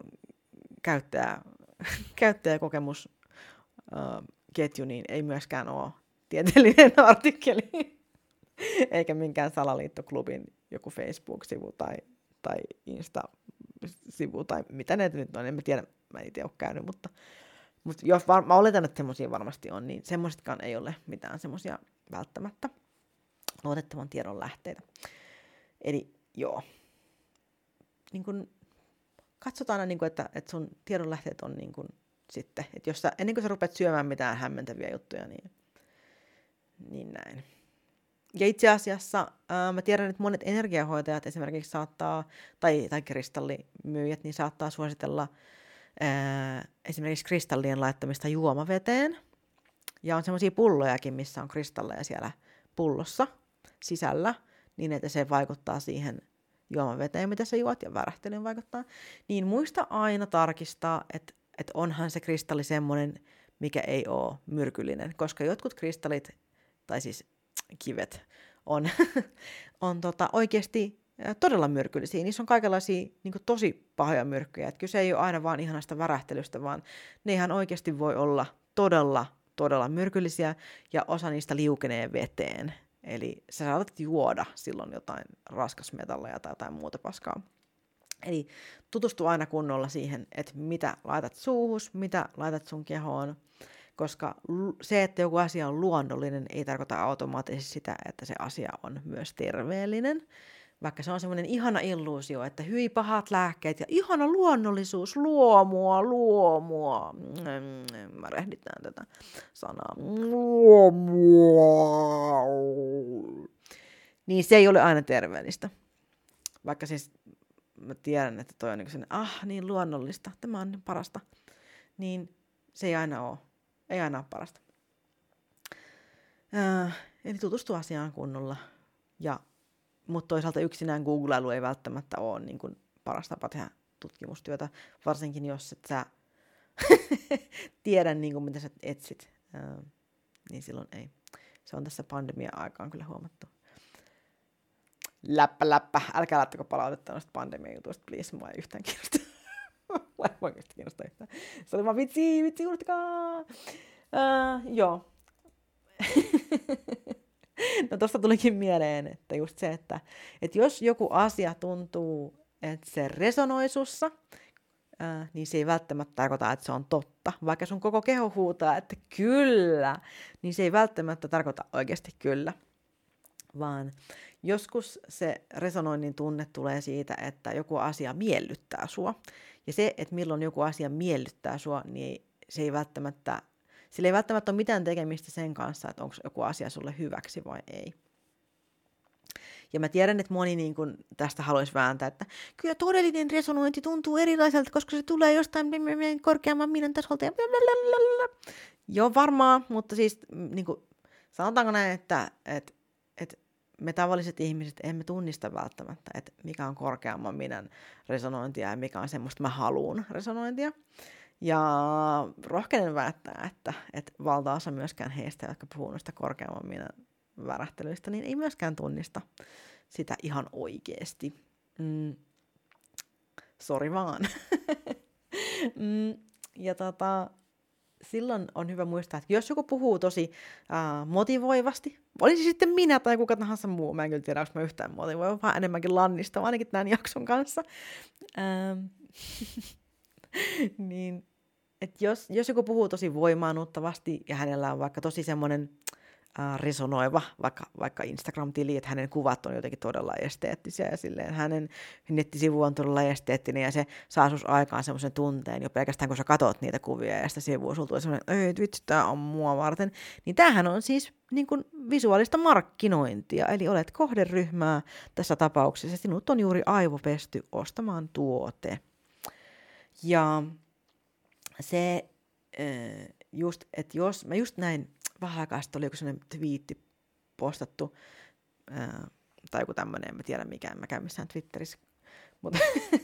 [0.83, 1.41] käyttäjä,
[2.15, 5.91] käyttäjäkokemusketju, niin ei myöskään ole
[6.29, 7.99] tieteellinen artikkeli,
[8.91, 11.95] eikä minkään salaliittoklubin joku Facebook-sivu tai,
[12.41, 17.09] tai Insta-sivu tai mitä ne nyt on, en mä tiedä, mä itse ole käynyt, mutta,
[17.83, 21.79] mutta jos var, mä oletan, että semmoisia varmasti on, niin semmoisetkaan ei ole mitään semmoisia
[22.11, 22.69] välttämättä
[23.63, 24.81] luotettavan tiedon lähteitä.
[25.81, 26.61] Eli joo,
[28.13, 28.49] niin kun
[29.43, 31.87] katsotaan aina, niin kuin, että, että sun tiedonlähteet on niin kuin,
[32.31, 35.51] sitten, että jos sä, ennen kuin sä rupeat syömään mitään hämmentäviä juttuja, niin,
[36.89, 37.43] niin näin.
[38.33, 42.27] Ja itse asiassa ää, mä tiedän, että monet energiahoitajat esimerkiksi saattaa,
[42.59, 45.27] tai, tai kristallimyyjät, niin saattaa suositella
[45.99, 49.17] ää, esimerkiksi kristallien laittamista juomaveteen.
[50.03, 52.31] Ja on semmoisia pullojakin, missä on kristalleja siellä
[52.75, 53.27] pullossa
[53.83, 54.35] sisällä,
[54.77, 56.21] niin että se vaikuttaa siihen
[56.73, 58.83] juomaveteen, mitä sä juot, ja värähtelyyn vaikuttaa,
[59.27, 63.13] niin muista aina tarkistaa, että, että onhan se kristalli semmoinen,
[63.59, 66.29] mikä ei ole myrkyllinen, koska jotkut kristallit,
[66.87, 67.25] tai siis
[67.79, 68.21] kivet,
[68.65, 68.89] on,
[69.81, 71.01] on tota, oikeasti
[71.39, 72.23] todella myrkyllisiä.
[72.23, 74.67] Niissä on kaikenlaisia niin kuin tosi pahoja myrkkyjä.
[74.67, 76.83] Et kyse ei ole aina vaan ihanasta värähtelystä, vaan
[77.23, 80.55] ne ihan oikeasti voi olla todella, todella myrkyllisiä,
[80.93, 82.73] ja osa niistä liukenee veteen.
[83.03, 87.41] Eli sä saatat juoda silloin jotain raskasmetalleja tai jotain muuta paskaa.
[88.25, 88.47] Eli
[88.91, 93.35] tutustu aina kunnolla siihen, että mitä laitat suuhus, mitä laitat sun kehoon,
[93.95, 94.35] koska
[94.81, 99.33] se, että joku asia on luonnollinen, ei tarkoita automaattisesti sitä, että se asia on myös
[99.33, 100.21] terveellinen
[100.83, 107.15] vaikka se on semmoinen ihana illuusio, että hyi pahat lääkkeet ja ihana luonnollisuus, luomua, luomua.
[108.13, 109.05] Mä rehditään tätä
[109.53, 109.95] sanaa.
[109.97, 111.21] Luomua.
[114.25, 115.69] Niin se ei ole aina terveellistä.
[116.65, 117.11] Vaikka siis
[117.75, 121.19] mä tiedän, että toi on niin ah niin luonnollista, tämä on parasta.
[121.97, 122.35] Niin
[122.73, 123.37] se ei aina ole.
[123.89, 124.61] Ei aina ole parasta.
[126.55, 128.55] Äh, eli tutustu asiaan kunnolla
[129.19, 129.39] ja
[130.07, 134.69] mutta toisaalta yksinään googlailu ei välttämättä ole niin kuin paras tapa tehdä tutkimustyötä,
[135.05, 136.05] varsinkin jos et sä
[137.83, 139.29] tiedä, niin kuin, mitä sä etsit.
[139.55, 139.85] Uh,
[140.51, 141.09] niin silloin ei.
[141.65, 143.47] Se on tässä pandemia-aikaan kyllä huomattu.
[145.27, 146.01] Läppä, läppä.
[146.13, 148.35] Älkää laittako palautetta noista pandemia-jutuista, please.
[148.35, 149.17] Mua ei yhtään kiinnosta.
[150.17, 151.29] Mua ei oikeasti kiinnosta yhtään.
[151.65, 153.39] Se oli vaan vitsi, vitsi, kuulostakaa.
[153.39, 155.11] Uh, joo.
[157.91, 159.99] no tuosta tulikin mieleen, että just se, että,
[160.41, 164.11] että jos joku asia tuntuu, että se resonoi sussa,
[164.99, 167.33] ää, niin se ei välttämättä tarkoita, että se on totta.
[167.45, 169.99] Vaikka sun koko keho huutaa, että kyllä,
[170.41, 172.53] niin se ei välttämättä tarkoita oikeasti kyllä.
[173.59, 173.91] Vaan
[174.43, 179.15] joskus se resonoinnin tunne tulee siitä, että joku asia miellyttää sua.
[179.67, 183.41] Ja se, että milloin joku asia miellyttää sua, niin se ei välttämättä
[183.91, 187.59] sillä ei välttämättä ole mitään tekemistä sen kanssa, että onko joku asia sulle hyväksi vai
[187.73, 187.93] ei.
[189.73, 192.25] Ja mä tiedän, että moni niin kun tästä haluaisi vääntää, että
[192.57, 195.67] kyllä todellinen resonointi tuntuu erilaiselta, koska se tulee jostain
[196.21, 197.25] korkeamman minän tasolta.
[197.25, 197.31] Ja
[198.87, 200.81] Joo, varmaan, mutta siis niin kuin,
[201.31, 202.73] sanotaanko näin, että, että,
[203.17, 203.37] että
[203.81, 207.69] me tavalliset ihmiset emme tunnista välttämättä, että mikä on korkeamman minän
[208.09, 210.71] resonointia ja mikä on semmoista mä haluun resonointia.
[211.41, 211.61] Ja
[212.45, 216.89] rohkenen väittää, että, että valtaosa myöskään heistä, jotka puhuu noista korkeamman minän
[217.37, 219.21] värähtelyistä, niin ei myöskään tunnista
[219.89, 221.33] sitä ihan oikeasti.
[221.79, 222.15] Mm.
[223.61, 224.21] Sori vaan.
[225.75, 226.17] mm.
[226.55, 227.29] Ja tota,
[228.01, 230.31] silloin on hyvä muistaa, että jos joku puhuu tosi
[230.71, 234.61] uh, motivoivasti, olisi sitten minä tai kuka tahansa muu, mä en kyllä tiedä, onko mä
[234.61, 237.63] yhtään motivoiva, vaan enemmänkin lannista, ainakin tämän jakson kanssa,
[238.37, 238.83] uh,
[240.87, 241.30] niin
[241.81, 245.69] että jos, jos joku puhuu tosi voimaannuttavasti ja hänellä on vaikka tosi semmoinen
[246.39, 251.69] äh, resonoiva, vaikka, vaikka Instagram-tili, että hänen kuvat on jotenkin todella esteettisiä ja silleen hänen
[252.09, 256.23] nettisivu on todella esteettinen ja se saa sus aikaan semmoisen tunteen jo pelkästään, kun sä
[256.23, 259.91] katot niitä kuvia ja sitä sivua, sulla tulee semmoinen, ei vitsi, tää on mua varten.
[260.25, 264.81] Niin tämähän on siis niin kuin visuaalista markkinointia, eli olet kohderyhmää
[265.15, 268.79] tässä tapauksessa, sinut on juuri aivopesty ostamaan tuote.
[270.03, 270.43] Ja
[271.61, 272.09] se
[273.31, 276.83] just, että jos, mä just näin vähän aikaa sitten oli joku sellainen twiitti
[277.37, 277.95] postattu,
[278.71, 279.07] ää,
[279.51, 281.77] tai joku tämmöinen, en mä tiedä mikä, en mä käy missään Twitterissä,
[282.41, 282.59] mutta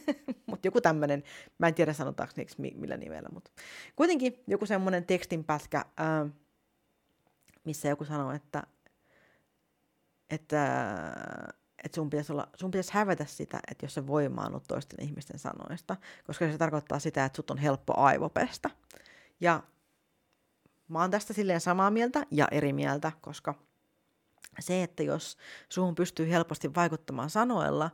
[0.45, 1.23] mut joku tämmöinen,
[1.57, 3.51] mä en tiedä sanotaanko niiksi millä nimellä, mutta
[3.95, 6.27] kuitenkin joku semmoinen tekstinpätkä, ää,
[7.63, 8.63] missä joku sanoo, että,
[10.29, 10.93] että,
[11.83, 15.95] että sun, pitäisi olla, sun pitäisi hävetä sitä, että jos se voimaannut toisten ihmisten sanoista,
[16.27, 18.69] koska se tarkoittaa sitä, että sut on helppo aivopestä.
[19.39, 19.63] Ja
[20.87, 23.53] mä oon tästä silleen samaa mieltä ja eri mieltä, koska
[24.59, 25.37] se, että jos
[25.69, 27.91] suhun pystyy helposti vaikuttamaan sanoilla,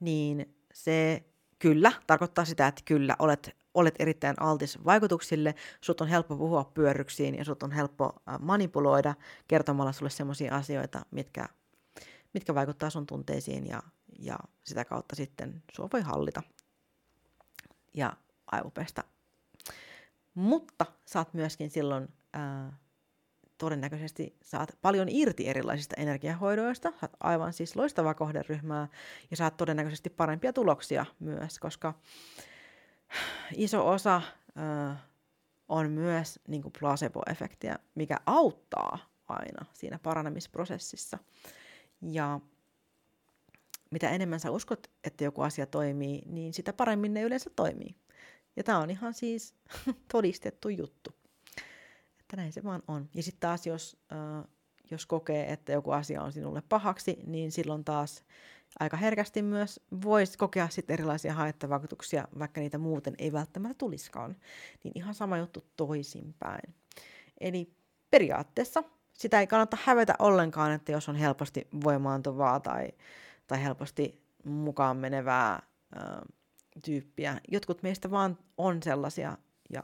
[0.00, 1.24] niin se
[1.58, 7.34] kyllä tarkoittaa sitä, että kyllä olet, olet erittäin altis vaikutuksille, sut on helppo puhua pyörryksiin
[7.34, 9.14] ja sut on helppo äh, manipuloida
[9.48, 11.48] kertomalla sulle sellaisia asioita, mitkä,
[12.34, 13.82] mitkä vaikuttaa sun tunteisiin ja,
[14.18, 16.42] ja sitä kautta sitten sua voi hallita
[17.94, 18.16] ja
[18.46, 19.04] aivopestä.
[20.34, 22.76] Mutta saat myöskin silloin ää,
[23.58, 28.88] todennäköisesti saat paljon irti erilaisista energiahoidoista, saat aivan siis loistavaa kohderyhmää
[29.30, 31.94] ja saat todennäköisesti parempia tuloksia myös, koska
[33.56, 34.22] iso osa
[34.56, 34.96] ää,
[35.68, 41.18] on myös niin placebo-efektiä, mikä auttaa aina siinä paranemisprosessissa.
[42.02, 42.40] Ja
[43.90, 47.96] mitä enemmän sä uskot, että joku asia toimii, niin sitä paremmin ne yleensä toimii.
[48.56, 49.54] Ja tämä on ihan siis
[50.12, 51.10] todistettu juttu
[52.32, 53.08] että näin se vaan on.
[53.14, 54.44] Ja sitten taas, jos, äh,
[54.90, 58.24] jos kokee, että joku asia on sinulle pahaksi, niin silloin taas
[58.80, 64.36] aika herkästi myös voisi kokea sit erilaisia haittavaikutuksia, vaikka niitä muuten ei välttämättä tulisikaan.
[64.84, 66.74] Niin ihan sama juttu toisinpäin.
[67.40, 67.72] Eli
[68.10, 72.88] periaatteessa sitä ei kannata hävetä ollenkaan, että jos on helposti voimaantuvaa tai,
[73.46, 76.02] tai helposti mukaan menevää äh,
[76.84, 77.40] tyyppiä.
[77.48, 79.38] Jotkut meistä vaan on sellaisia
[79.70, 79.82] ja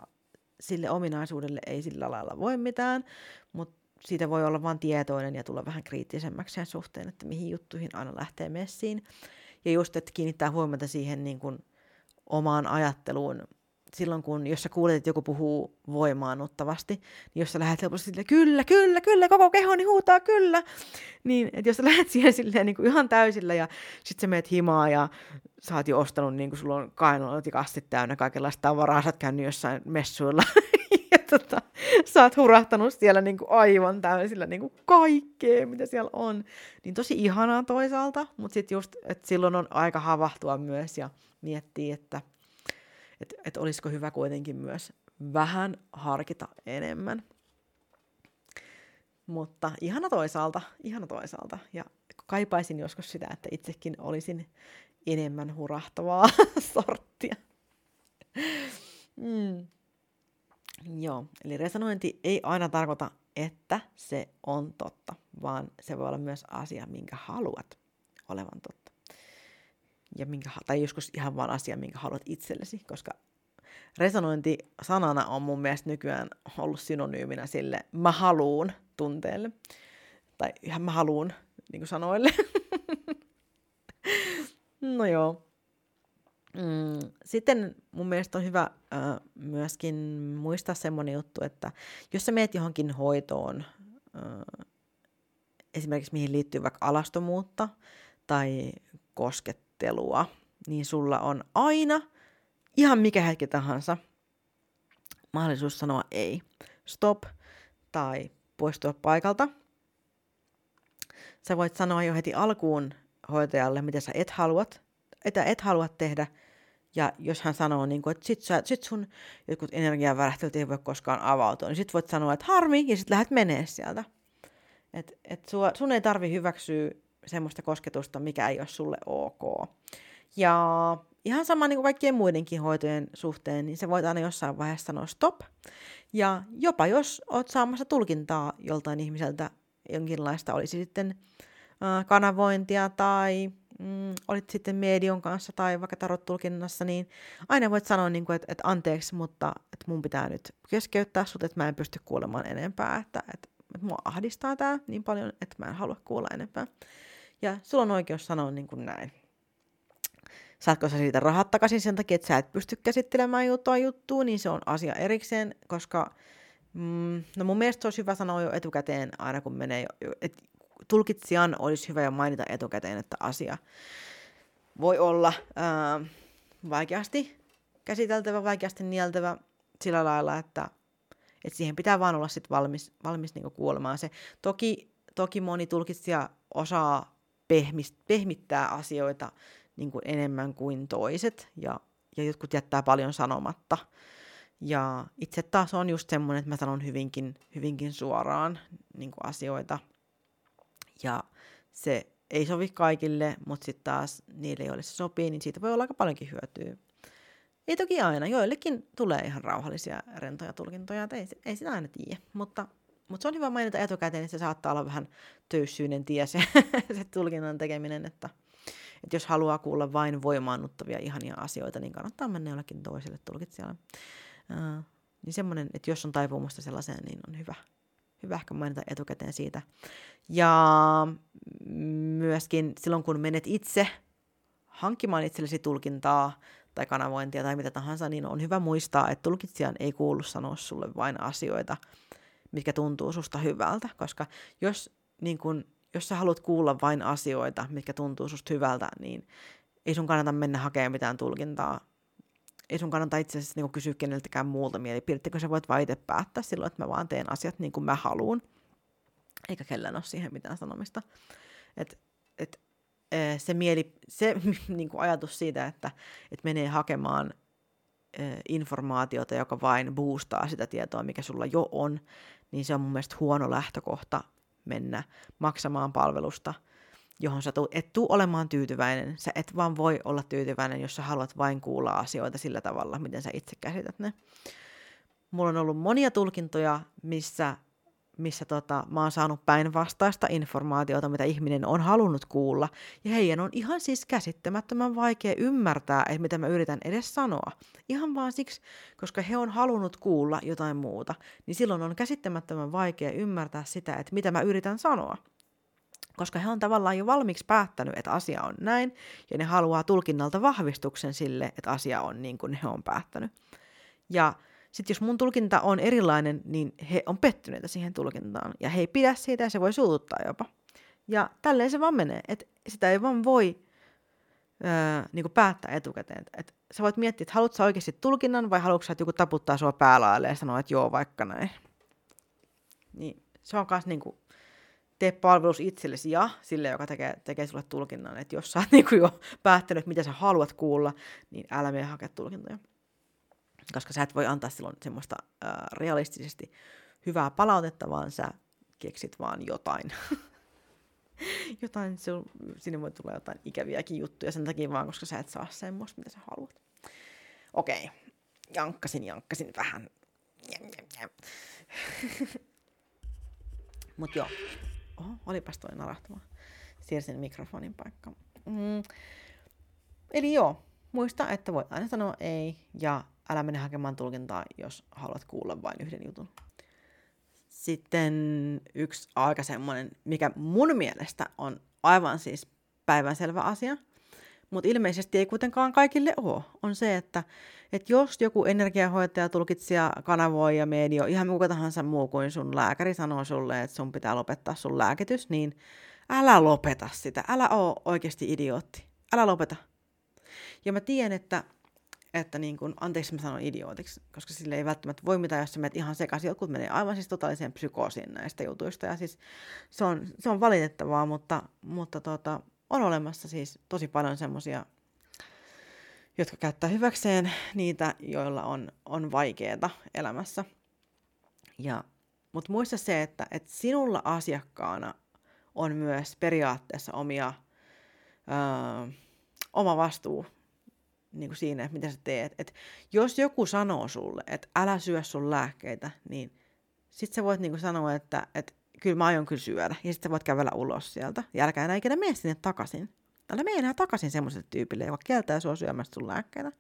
[0.60, 3.04] sille ominaisuudelle ei sillä lailla voi mitään,
[3.52, 7.90] mutta siitä voi olla vain tietoinen ja tulla vähän kriittisemmäksi sen suhteen, että mihin juttuihin
[7.92, 9.04] aina lähtee messiin.
[9.64, 11.64] Ja just, että kiinnittää huomiota siihen niin kuin
[12.26, 13.42] omaan ajatteluun
[13.96, 16.94] silloin, kun jos sä kuulet, että joku puhuu voimaannuttavasti,
[17.34, 20.62] niin jos sä lähdet helposti silleen, kyllä, kyllä, kyllä, koko kehoni huutaa, kyllä,
[21.24, 23.68] niin että jos sä lähdet siihen silleen niin kuin ihan täysillä ja
[24.04, 25.08] sit sä meet himaa ja
[25.60, 29.08] sä oot jo ostanut, niin kuin sulla on kainalot ja kastit täynnä kaikenlaista tavaraa, sä
[29.08, 30.42] oot käynyt jossain messuilla
[31.10, 31.62] ja tota,
[32.04, 36.44] sä oot hurahtanut siellä niin kuin aivan täysillä niin kuin kaikkea, mitä siellä on.
[36.84, 41.10] Niin tosi ihanaa toisaalta, mutta sitten just, että silloin on aika havahtua myös ja
[41.42, 42.20] miettiä, että
[43.20, 44.92] että et olisiko hyvä kuitenkin myös
[45.32, 47.22] vähän harkita enemmän.
[49.26, 51.58] Mutta ihana toisaalta, ihana toisaalta.
[51.72, 51.84] Ja
[52.26, 54.48] kaipaisin joskus sitä, että itsekin olisin
[55.06, 56.28] enemmän hurahtavaa
[56.74, 57.34] sorttia.
[59.16, 59.66] Mm.
[61.00, 66.44] Joo, eli resonointi ei aina tarkoita, että se on totta, vaan se voi olla myös
[66.50, 67.78] asia, minkä haluat
[68.28, 68.92] olevan totta.
[70.16, 73.10] Ja minkä, tai joskus ihan vaan asia, minkä haluat itsellesi, koska
[73.98, 79.50] resonointi sanana on mun mielestä nykyään ollut synonyyminä sille mä haluun tunteelle.
[80.38, 81.32] Tai ihan mä haluun
[81.72, 82.30] niin kuin sanoille.
[84.96, 85.44] no joo.
[86.54, 89.00] Mm, sitten mun mielestä on hyvä äh,
[89.34, 89.96] myöskin
[90.36, 91.72] muistaa semmoinen juttu, että
[92.12, 93.64] jos sä meet johonkin hoitoon,
[94.16, 94.66] äh,
[95.74, 97.68] esimerkiksi mihin liittyy vaikka alastomuutta
[98.26, 98.72] tai
[99.78, 100.26] koskettelua,
[100.66, 102.00] niin sulla on aina,
[102.76, 103.96] ihan mikä hetki tahansa,
[105.32, 106.42] mahdollisuus sanoa ei,
[106.84, 107.22] stop
[107.92, 109.48] tai poistua paikalta.
[111.48, 112.94] Sä voit sanoa jo heti alkuun
[113.32, 114.82] hoitajalle, mitä sä et haluat,
[115.24, 116.26] että et halua tehdä,
[116.96, 119.06] ja jos hän sanoo, niin kuin, että sit, sä, sit sun
[119.48, 123.30] jotkut energiavärähtelyt ei voi koskaan avautua, niin sit voit sanoa, että harmi, ja sit lähdet
[123.30, 124.04] menee sieltä.
[124.94, 126.90] Et, et sua, sun ei tarvi hyväksyä
[127.28, 129.68] semmoista kosketusta, mikä ei ole sulle ok.
[130.36, 134.86] Ja ihan sama niin kuin kaikkien muidenkin hoitojen suhteen, niin se voit aina jossain vaiheessa
[134.86, 135.40] sanoa stop.
[136.12, 139.50] Ja jopa jos oot saamassa tulkintaa joltain ihmiseltä
[139.88, 141.14] jonkinlaista, olisi sitten
[142.06, 147.08] kanavointia tai mm, olit sitten medion kanssa tai vaikka tarot-tulkinnassa, niin
[147.48, 151.42] aina voit sanoa, niin kuin, että, että anteeksi, mutta että mun pitää nyt keskeyttää sut,
[151.42, 155.56] että mä en pysty kuulemaan enempää, että, että, että mua ahdistaa tämä niin paljon, että
[155.58, 156.66] mä en halua kuulla enempää.
[157.42, 159.12] Ja sulla on oikeus sanoa niin kuin näin.
[160.58, 164.38] Saatko sä siitä rahat takaisin sen takia, että sä et pysty käsittelemään juttua juttua, niin
[164.38, 166.14] se on asia erikseen, koska
[166.72, 170.42] mm, no mun mielestä se olisi hyvä sanoa jo etukäteen aina kun menee, jo, että
[170.88, 173.58] tulkitsijan olisi hyvä jo mainita etukäteen, että asia
[174.80, 176.00] voi olla ää,
[176.70, 177.38] vaikeasti
[177.84, 179.36] käsiteltävä, vaikeasti nieltävä
[179.82, 180.68] sillä lailla, että,
[181.44, 184.10] että siihen pitää vaan olla sit valmis, valmis niinku kuulemaan se.
[184.42, 187.17] Toki, toki moni tulkitsija osaa
[187.48, 189.32] pehmist, pehmittää asioita
[189.76, 191.80] niin kuin enemmän kuin toiset, ja,
[192.16, 193.78] ja jotkut jättää paljon sanomatta.
[194.60, 198.58] Ja itse taas on just semmoinen, että mä sanon hyvinkin, hyvinkin suoraan
[198.96, 199.78] niin kuin asioita,
[201.02, 201.24] ja
[201.72, 205.84] se ei sovi kaikille, mutta sitten taas niille, joille se sopii, niin siitä voi olla
[205.84, 206.76] aika paljonkin hyötyä.
[207.68, 212.20] Ei toki aina, joillekin tulee ihan rauhallisia rentoja tulkintoja, että ei, ei sitä aina tiedä,
[212.32, 212.66] mutta,
[213.08, 215.08] mutta se on hyvä mainita etukäteen, että se saattaa olla vähän
[215.48, 216.42] töyssyinen tie se,
[216.96, 218.30] se tulkinnan tekeminen, että,
[219.04, 223.74] että jos haluaa kuulla vain voimaannuttavia ihania asioita, niin kannattaa mennä jollekin toiselle tulkitsijalle.
[224.50, 224.84] Uh,
[225.26, 227.54] niin semmoinen, että jos on taipumusta sellaiseen, niin on hyvä,
[228.22, 229.62] hyvä ehkä mainita etukäteen siitä.
[230.28, 231.06] Ja
[232.18, 233.88] myöskin silloin, kun menet itse
[234.66, 236.40] hankkimaan itsellesi tulkintaa
[236.74, 240.94] tai kanavointia tai mitä tahansa, niin on hyvä muistaa, että tulkitsijan ei kuulu sanoa sulle
[240.96, 241.76] vain asioita,
[242.52, 244.26] mitkä tuntuu susta hyvältä, koska
[244.60, 249.28] jos, niin kun, jos sä haluat kuulla vain asioita, mitkä tuntuu susta hyvältä, niin
[249.86, 251.80] ei sun kannata mennä hakemaan mitään tulkintaa
[252.68, 256.42] ei sun kannata itse asiassa niin kysyä keneltäkään muulta mielipidettä, sä voit vaan itse päättää
[256.42, 258.42] silloin, että mä vaan teen asiat niin kuin mä haluan.
[259.48, 261.02] Eikä kellään ole siihen mitään sanomista.
[261.76, 261.98] Et,
[262.38, 262.60] et,
[263.38, 264.36] se, mieli, se
[264.68, 265.90] niin kuin ajatus siitä, että,
[266.32, 267.34] että menee hakemaan
[268.48, 272.00] informaatiota, joka vain boostaa sitä tietoa, mikä sulla jo on,
[272.50, 274.24] niin se on mun mielestä huono lähtökohta
[274.64, 275.02] mennä
[275.38, 276.54] maksamaan palvelusta–
[277.20, 279.14] johon sä et tuu olemaan tyytyväinen.
[279.18, 283.22] Sä et vaan voi olla tyytyväinen, jos sä haluat vain kuulla asioita sillä tavalla, miten
[283.22, 284.12] sä itse käsität ne.
[285.30, 287.56] Mulla on ollut monia tulkintoja, missä,
[288.18, 292.68] missä tota, mä oon saanut päinvastaista informaatiota, mitä ihminen on halunnut kuulla.
[293.04, 297.52] Ja heidän on ihan siis käsittämättömän vaikea ymmärtää, että mitä mä yritän edes sanoa.
[297.88, 298.60] Ihan vaan siksi,
[298.96, 301.14] koska he on halunnut kuulla jotain muuta,
[301.46, 305.16] niin silloin on käsittämättömän vaikea ymmärtää sitä, että mitä mä yritän sanoa
[306.16, 308.94] koska he on tavallaan jo valmiiksi päättänyt, että asia on näin,
[309.30, 313.32] ja ne haluaa tulkinnalta vahvistuksen sille, että asia on niin kuin he on päättänyt.
[314.10, 314.32] Ja
[314.70, 318.86] sitten jos mun tulkinta on erilainen, niin he on pettyneitä siihen tulkintaan, ja he ei
[318.86, 320.44] pidä siitä, ja se voi suututtaa jopa.
[321.08, 323.58] Ja tälleen se vaan menee, että sitä ei vaan voi
[324.64, 326.24] öö, niin kuin päättää etukäteen.
[326.36, 330.28] Et sä voit miettiä, että haluatko oikeasti tulkinnan, vai haluatko että joku taputtaa sua päälaille
[330.28, 331.50] ja sanoa, että joo, vaikka näin.
[332.92, 334.16] Niin se on myös niin kuin
[334.98, 338.18] tee palvelus itsellesi ja sille, joka tekee, tekee sulle tulkinnan.
[338.18, 340.92] Että jos sä oot niin jo päättänyt, mitä sä haluat kuulla,
[341.30, 342.58] niin älä mene hakea tulkintoja.
[343.72, 346.52] Koska sä et voi antaa silloin semmoista ää, realistisesti
[347.06, 348.28] hyvää palautetta, vaan sä
[348.78, 349.92] keksit vaan jotain.
[351.62, 351.96] jotain,
[352.56, 356.10] sinne voi tulla jotain ikäviäkin juttuja sen takia vaan, koska sä et saa semmoista, mitä
[356.10, 356.54] sä haluat.
[357.52, 357.96] Okei, okay.
[358.54, 359.90] jankkasin, jankkasin vähän.
[363.96, 364.28] Mutta joo,
[365.00, 366.20] Oho, olipas toi narahtava.
[366.80, 368.10] Siirsin mikrofonin paikka.
[368.46, 368.82] Mm.
[370.10, 370.62] Eli joo,
[370.92, 375.76] muista, että voit aina sanoa ei ja älä mene hakemaan tulkintaa, jos haluat kuulla vain
[375.80, 376.28] yhden jutun.
[377.48, 378.14] Sitten
[378.74, 382.46] yksi aika semmoinen, mikä mun mielestä on aivan siis
[382.86, 383.76] päivänselvä asia,
[384.50, 387.24] mutta ilmeisesti ei kuitenkaan kaikille ole, on se, että,
[387.72, 392.94] että jos joku energiahoitaja, tulkitsija, kanavoi ja medio, ihan kuka tahansa muu kuin sun lääkäri
[392.94, 395.56] sanoo sulle, että sun pitää lopettaa sun lääkitys, niin
[396.10, 399.56] älä lopeta sitä, älä oo oikeasti idiootti, älä lopeta.
[400.64, 401.44] Ja mä tiedän, että,
[402.14, 405.60] että niin kun, anteeksi mä sanon idiootiksi, koska sille ei välttämättä voi mitään, jos sä
[405.60, 406.28] menet ihan sekaisin.
[406.28, 409.18] Jotkut menee aivan siis totaaliseen psykoosiin näistä jutuista, ja siis
[409.70, 412.40] se on, se on valitettavaa, mutta, mutta tota,
[412.70, 414.66] on olemassa siis tosi paljon semmoisia
[416.18, 420.44] jotka käyttää hyväkseen niitä, joilla on, on vaikeaa elämässä.
[421.58, 421.84] Ja,
[422.32, 424.94] mutta muista se, että, että sinulla asiakkaana
[425.54, 427.32] on myös periaatteessa omia,
[428.30, 428.92] öö,
[429.52, 430.26] oma vastuu
[431.12, 432.34] niin kuin siinä, että mitä sä teet.
[432.38, 432.54] Et
[432.92, 436.32] jos joku sanoo sulle, että älä syö sun lääkkeitä, niin
[436.90, 439.76] sit sä voit niin kuin sanoa, että, että kyllä mä aion kyllä syödä.
[439.84, 441.24] Ja sitten sä voit kävellä ulos sieltä.
[441.34, 442.88] Ja älkää enää ikinä mene sinne takaisin.
[443.32, 446.52] Älä mene enää takaisin semmoiselle tyypille, joka kieltää sua syömästä sun lääkkeitä.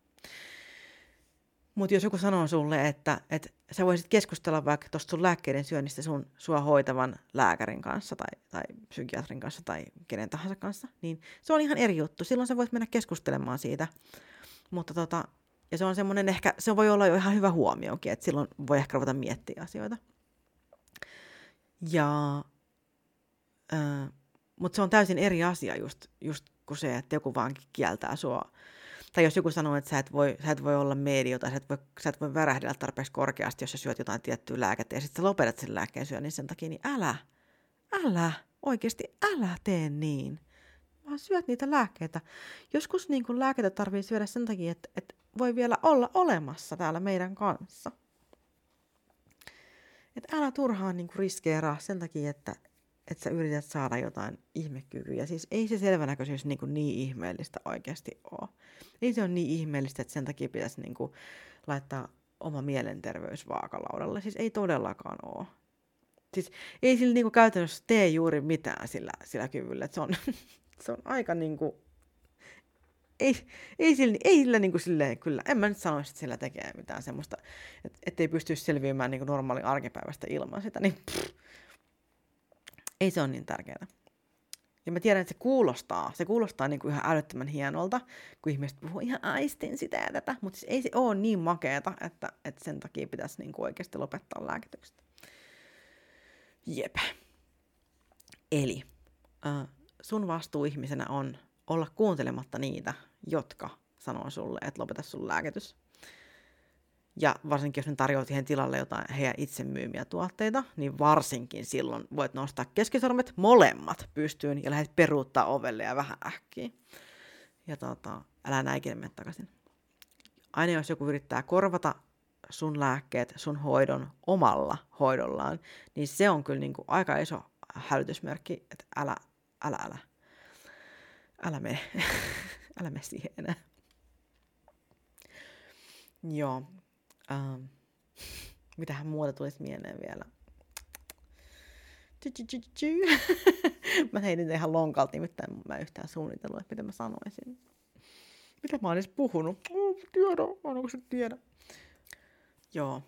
[1.74, 6.02] Mutta jos joku sanoo sulle, että, että sä voisit keskustella vaikka tuosta sun lääkkeiden syönnistä
[6.02, 11.52] sun sua hoitavan lääkärin kanssa tai, tai psykiatrin kanssa tai kenen tahansa kanssa, niin se
[11.52, 12.24] on ihan eri juttu.
[12.24, 13.88] Silloin sä voit mennä keskustelemaan siitä.
[14.70, 15.24] Mutta tota,
[15.70, 18.78] ja se on semmoinen ehkä, se voi olla jo ihan hyvä huomiokin, että silloin voi
[18.78, 19.96] ehkä ruveta miettiä asioita.
[21.90, 22.38] Ja,
[23.72, 24.12] äh,
[24.60, 28.42] mutta se on täysin eri asia just, just kuin se, että joku vaan kieltää sua.
[29.12, 31.56] Tai jos joku sanoo, että sä et voi, sä et voi olla medio tai sä
[31.56, 35.00] et voi, sä et voi värähdellä tarpeeksi korkeasti, jos sä syöt jotain tiettyä lääkettä ja
[35.00, 37.14] sitten sä lopetat sen lääkkeen syönnin sen takia, niin älä,
[38.04, 40.40] älä, oikeasti älä tee niin.
[41.08, 42.20] Vaan syöt niitä lääkkeitä.
[42.72, 47.00] Joskus niin kun lääkkeitä tarvii syödä sen takia, että, että voi vielä olla olemassa täällä
[47.00, 47.90] meidän kanssa.
[50.16, 52.56] Että älä turhaan niin riskeeraa sen takia, että,
[53.10, 55.26] että sä yrität saada jotain ihmekykyjä.
[55.26, 58.48] Siis ei se selvänäköisyys niin, kuin niin ihmeellistä oikeasti ole.
[59.02, 61.12] Ei se ole niin ihmeellistä, että sen takia pitäisi niin kuin
[61.66, 62.08] laittaa
[62.40, 64.20] oma mielenterveys vaakalaudalle.
[64.20, 65.46] Siis ei todellakaan ole.
[66.34, 66.50] Siis
[66.82, 69.84] ei sillä niin kuin käytännössä tee juuri mitään sillä, sillä kyvyllä.
[69.84, 70.10] Että se, on,
[70.84, 71.72] se on aika niin kuin,
[73.20, 73.46] ei,
[73.78, 76.70] ei sillä, ei sillä niin kuin silleen, kyllä, en mä nyt sanoisi, että sillä tekee
[76.76, 77.36] mitään semmoista,
[77.84, 81.30] että ettei pystyisi selviämään niin kuin normaali arkipäivästä ilman sitä, niin pff,
[83.00, 83.86] ei se ole niin tärkeää.
[84.86, 88.00] Ja mä tiedän, että se kuulostaa, se kuulostaa niin kuin ihan älyttömän hienolta,
[88.42, 91.94] kun ihmiset puhuu ihan aistin sitä ja tätä, mutta siis ei se ole niin makeeta,
[92.00, 95.04] että, että sen takia pitäisi niin kuin oikeasti lopettaa lääkitykset.
[96.66, 96.96] Jep.
[98.52, 98.82] Eli
[99.46, 99.68] äh,
[100.08, 101.36] sun vastuu ihmisenä on
[101.66, 102.94] olla kuuntelematta niitä,
[103.26, 105.76] jotka sanoo sulle, että lopeta sun lääkitys.
[107.20, 112.04] Ja varsinkin jos ne tarjoaa siihen tilalle jotain heidän itse myymiä tuotteita, niin varsinkin silloin
[112.16, 116.68] voit nostaa keskisormet molemmat pystyyn ja lähdet peruuttaa ovelle ja vähän äkkiä.
[117.66, 119.48] Ja tota, älä näikin mene takaisin.
[120.52, 121.94] Aina jos joku yrittää korvata
[122.50, 125.60] sun lääkkeet, sun hoidon omalla hoidollaan,
[125.94, 127.42] niin se on kyllä niin kuin aika iso
[127.74, 129.16] hälytysmerkki, että älä,
[129.64, 129.98] älä, älä,
[131.42, 131.78] älä mene,
[132.80, 133.54] älä mene siihen enää.
[136.22, 136.62] Joo,
[137.30, 137.64] Ähm,
[138.76, 140.24] mitähän muuta tulisi mieleen vielä?
[144.12, 147.60] mä heitin ihan lonkalta, nimittäin mä en yhtään suunnitellut, että mitä mä sanoisin.
[148.62, 149.58] Mitä mä oon puhunut?
[149.70, 151.38] Oh, tiedä, onko se tiedä?
[152.74, 153.02] Joo.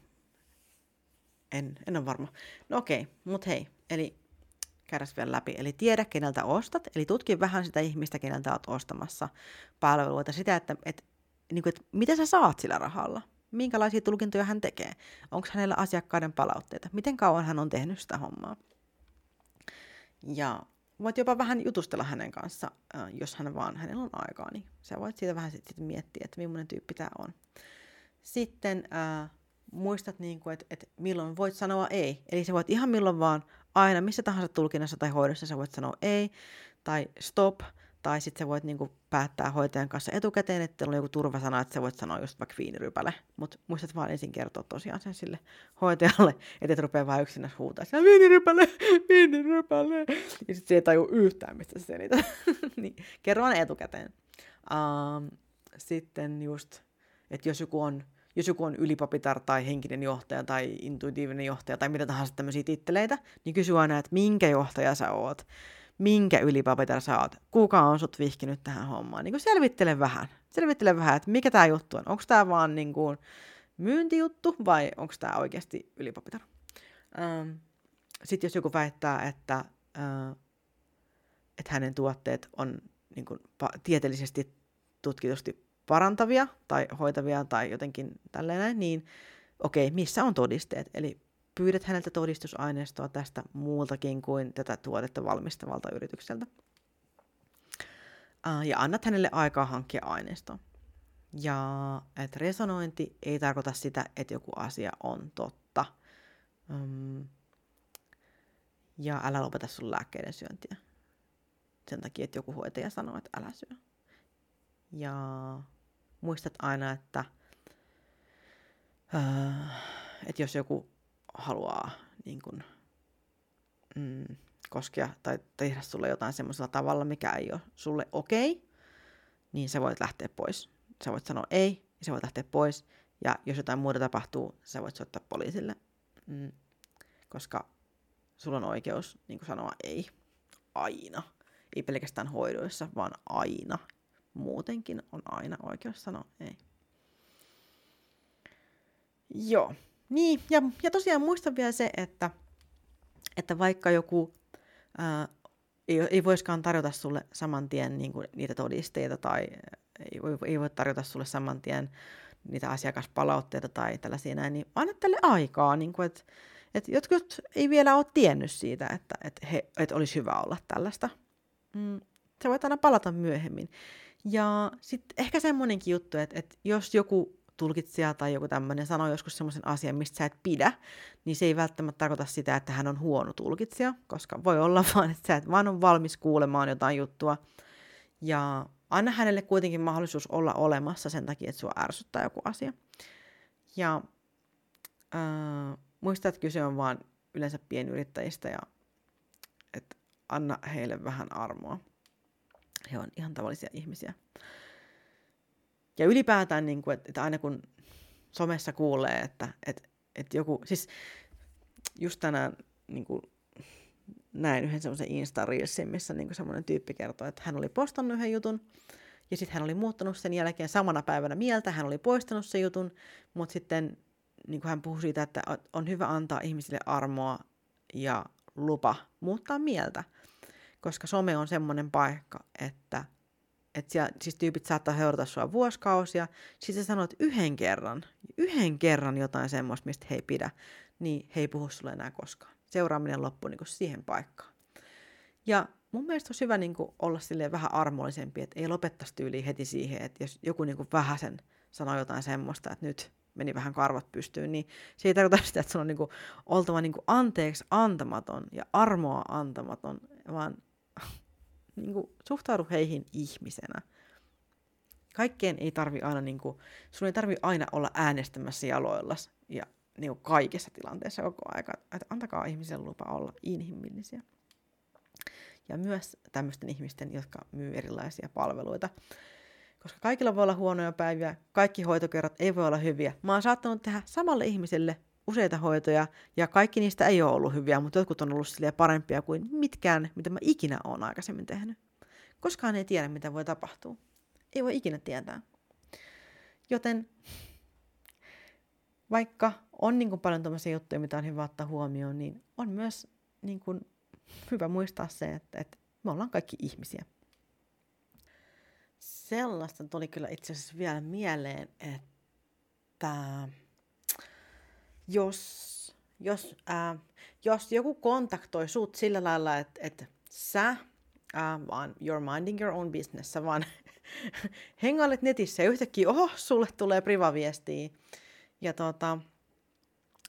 [1.52, 2.28] En, en ole varma.
[2.68, 3.66] No okei, okay, mut hei.
[3.90, 4.19] Eli
[4.90, 5.54] käydäs vielä läpi.
[5.58, 6.88] Eli tiedä, keneltä ostat.
[6.96, 9.28] Eli tutki vähän sitä ihmistä, keneltä oot ostamassa
[9.80, 10.32] palveluita.
[10.32, 11.02] Sitä, että, että,
[11.52, 14.92] niin kuin, että mitä sä saat sillä rahalla minkälaisia tulkintoja hän tekee,
[15.30, 18.56] onko hänellä asiakkaiden palautteita, miten kauan hän on tehnyt sitä hommaa.
[20.34, 20.62] Ja
[21.02, 22.70] voit jopa vähän jutustella hänen kanssa,
[23.20, 26.68] jos hän vaan, hänellä on aikaa, niin sä voit siitä vähän sitten miettiä, että millainen
[26.68, 27.28] tyyppi tämä on.
[28.22, 29.30] Sitten äh,
[29.72, 32.22] muistat, niin kuin, että, että milloin voit sanoa ei.
[32.32, 35.92] Eli sä voit ihan milloin vaan, aina missä tahansa tulkinnassa tai hoidossa sä voit sanoa
[36.02, 36.30] ei
[36.84, 37.60] tai stop–
[38.02, 41.82] tai sitten sä voit niinku päättää hoitajan kanssa etukäteen, että on joku turvasana, että sä
[41.82, 43.14] voit sanoa just vaikka viinirypäle.
[43.36, 45.38] Mutta muistat vaan ensin kertoa tosiaan sen sille
[45.80, 48.68] hoitajalle, että et rupea vaan yksinä huutaa, että viinirypäle,
[49.08, 49.98] viinirypäle.
[50.48, 52.16] Ja sitten se ei taju yhtään, mistä se selitä.
[52.76, 54.12] niin, kerro etukäteen.
[54.70, 55.30] Um,
[55.78, 56.80] sitten just,
[57.30, 58.04] että jos joku on
[58.36, 63.18] jos joku on ylipapitar tai henkinen johtaja tai intuitiivinen johtaja tai mitä tahansa tämmöisiä titteleitä,
[63.44, 65.46] niin kysy aina, että minkä johtaja sä oot
[66.00, 69.24] minkä ylipapetella sä oot, kuka on sut vihkinyt tähän hommaan.
[69.24, 70.28] Niin selvittele vähän.
[70.50, 72.02] Selvittele vähän, että mikä tämä juttu on.
[72.06, 73.18] Onko tämä vaan niin kuin
[73.76, 76.40] myyntijuttu vai onko tämä oikeasti ylipapetar.
[77.18, 77.50] Ähm,
[78.24, 79.54] Sitten jos joku väittää, että,
[79.98, 80.36] äh,
[81.58, 82.78] että hänen tuotteet on
[83.16, 83.40] niin kuin,
[83.82, 84.54] tieteellisesti
[85.02, 89.06] tutkitusti parantavia tai hoitavia tai jotenkin tälleen niin
[89.58, 90.90] okei, okay, missä on todisteet?
[90.94, 91.20] Eli
[91.54, 96.46] pyydät häneltä todistusaineistoa tästä muultakin kuin tätä tuotetta valmistavalta yritykseltä.
[98.64, 100.58] Ja annat hänelle aikaa hankkia aineistoa.
[101.32, 105.84] Ja että resonointi ei tarkoita sitä, että joku asia on totta.
[108.98, 110.76] Ja älä lopeta sun lääkkeiden syöntiä.
[111.90, 113.78] Sen takia, että joku hoitaja sanoo, että älä syö.
[114.92, 115.14] Ja
[116.20, 117.24] muistat aina, että,
[119.14, 119.70] uh,
[120.26, 120.90] että jos joku
[121.38, 121.90] haluaa
[122.24, 122.62] niin kun,
[123.96, 124.36] mm,
[124.70, 128.68] koskea tai tehdä sulle jotain semmoisella tavalla, mikä ei ole sulle okei, okay,
[129.52, 130.70] niin sä voit lähteä pois.
[131.04, 132.84] Sä voit sanoa ei, ja sä voit lähteä pois.
[133.24, 135.76] Ja jos jotain muuta tapahtuu, sä voit soittaa poliisille.
[136.26, 136.52] Mm,
[137.28, 137.68] koska
[138.36, 140.06] sulla on oikeus niin sanoa ei.
[140.74, 141.22] Aina.
[141.76, 143.78] Ei pelkästään hoidoissa, vaan aina.
[144.34, 146.56] Muutenkin on aina oikeus sanoa ei.
[149.34, 149.74] Joo.
[150.08, 152.30] Niin, ja, ja tosiaan muista vielä se, että,
[153.36, 154.34] että vaikka joku
[154.98, 155.28] ää,
[155.88, 159.40] ei, ei voiskaan tarjota sulle saman tien niin kuin, niitä todisteita tai
[160.12, 161.90] ei, ei voi tarjota sulle saman tien
[162.48, 166.22] niitä asiakaspalautteita tai tällaisia näin, niin anna tälle aikaa, niin kuin, että,
[166.74, 171.10] että jotkut ei vielä ole tiennyt siitä, että, että, he, että olisi hyvä olla tällaista.
[171.74, 172.00] Mm,
[172.42, 173.70] sä voit aina palata myöhemmin.
[174.24, 179.36] Ja sitten ehkä semmoinenkin juttu, että, että jos joku tulkitsija tai joku tämmöinen sanoo joskus
[179.36, 180.72] semmoisen asian, mistä sä et pidä,
[181.24, 185.10] niin se ei välttämättä tarkoita sitä, että hän on huono tulkitsija, koska voi olla vaan,
[185.10, 187.36] että sä et vaan ole valmis kuulemaan jotain juttua.
[188.20, 192.72] Ja anna hänelle kuitenkin mahdollisuus olla olemassa sen takia, että sua ärsyttää joku asia.
[193.76, 194.02] Ja
[195.14, 196.98] äh, muista, että kyse on vaan
[197.34, 198.58] yleensä pienyrittäjistä ja
[199.74, 199.96] että
[200.28, 201.78] anna heille vähän armoa.
[202.92, 204.14] He on ihan tavallisia ihmisiä.
[205.98, 207.62] Ja ylipäätään, niin kuin, että, että aina kun
[208.32, 209.82] somessa kuulee, että, että,
[210.16, 210.88] että joku, siis
[212.00, 212.52] just tänään
[212.86, 213.22] niin kuin,
[214.32, 215.46] näin yhden semmoisen insta
[215.84, 218.60] missä niin semmoinen tyyppi kertoi, että hän oli postannut yhden jutun,
[219.30, 222.90] ja sitten hän oli muuttanut sen jälkeen samana päivänä mieltä, hän oli poistanut sen jutun,
[223.34, 223.96] mutta sitten
[224.48, 227.38] niin kuin hän puhui siitä, että on hyvä antaa ihmisille armoa
[227.94, 228.24] ja
[228.56, 230.04] lupa muuttaa mieltä,
[230.80, 233.04] koska some on semmoinen paikka, että
[233.74, 236.28] että siellä, siis tyypit saattaa seurata sua vuosikausia,
[236.58, 238.04] siis sä sanot yhden kerran,
[238.38, 240.50] yhden kerran jotain semmoista, mistä he ei pidä,
[240.98, 242.52] niin he ei puhu sulle enää koskaan.
[242.66, 244.52] Seuraaminen loppuu niin siihen paikkaan.
[245.46, 249.44] Ja mun mielestä olisi hyvä niin kuin olla silleen vähän armollisempi, että ei lopettaisi tyyliin
[249.44, 251.36] heti siihen, että jos joku niin vähäsen
[251.70, 255.72] sanoo jotain semmoista, että nyt meni vähän karvat pystyyn, niin se ei tarkoita sitä, että
[255.72, 256.10] sun on niin kuin
[256.46, 260.00] oltava niin kuin anteeksi antamaton ja armoa antamaton,
[260.32, 260.54] vaan
[261.76, 263.82] niin kuin, suhtaudu heihin ihmisenä.
[265.14, 266.58] Kaikkeen ei tarvi aina, niin kuin,
[266.90, 269.62] sun ei tarvi aina olla äänestämässä jaloillas ja
[269.98, 271.72] niin kuin kaikessa tilanteessa koko aika.
[271.76, 274.22] Että antakaa ihmisen lupa olla inhimillisiä.
[275.68, 278.88] Ja myös tämmöisten ihmisten, jotka myy erilaisia palveluita.
[279.82, 283.12] Koska kaikilla voi olla huonoja päiviä, kaikki hoitokerrat ei voi olla hyviä.
[283.22, 284.96] Mä oon saattanut tehdä samalle ihmiselle
[285.30, 286.06] useita hoitoja,
[286.36, 290.30] ja kaikki niistä ei ole ollut hyviä, mutta jotkut on ollut parempia kuin mitkään, mitä
[290.30, 291.78] mä ikinä oon aikaisemmin tehnyt.
[292.40, 293.96] Koskaan ei tiedä, mitä voi tapahtua.
[294.52, 295.42] Ei voi ikinä tietää.
[296.70, 297.08] Joten
[299.10, 299.52] vaikka
[299.82, 303.06] on niin kuin paljon tämmöisiä juttuja, mitä on hyvä ottaa huomioon, niin on myös
[303.42, 303.80] niin kuin
[304.50, 307.04] hyvä muistaa se, että, että me ollaan kaikki ihmisiä.
[308.98, 313.48] Sellaista tuli kyllä itse asiassa vielä mieleen, että
[315.12, 316.98] jos, jos, äh,
[317.44, 322.92] jos joku kontaktoi sut sillä lailla, että, että sä äh, vaan you're minding your own
[322.92, 323.64] business, sä vaan
[324.82, 327.88] hengailet netissä ja yhtäkkiä, oho, sulle tulee privaviestiä.
[328.60, 329.18] Ja tota,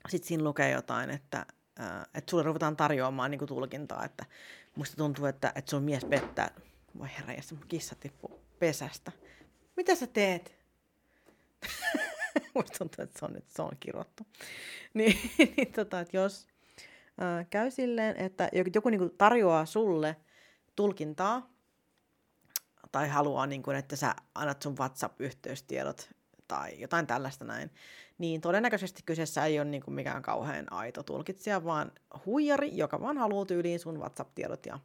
[0.09, 1.45] sit siinä lukee jotain, että,
[1.79, 4.25] äh, että sulle ruvetaan tarjoamaan niin tulkintaa, että
[4.75, 6.51] musta tuntuu, että, että sun mies pettää.
[6.99, 9.11] Voi herra, ja mun kissa tippuu pesästä.
[9.75, 10.55] Mitä sä teet?
[12.55, 14.23] Musta tuntuu, että se on, että se on kirottu.
[14.93, 16.47] Niin, niin tota, että jos
[17.17, 20.15] ää, käy silleen, että joku niin kuin tarjoaa sulle
[20.75, 21.49] tulkintaa,
[22.91, 26.09] tai haluaa, niin kuin, että sä annat sun WhatsApp-yhteystiedot
[26.47, 27.71] tai jotain tällaista näin,
[28.17, 31.91] niin todennäköisesti kyseessä ei ole niin kuin mikään kauhean aito tulkitsija, vaan
[32.25, 34.79] huijari, joka vaan haluaa tyyliin sun WhatsApp-tiedot ja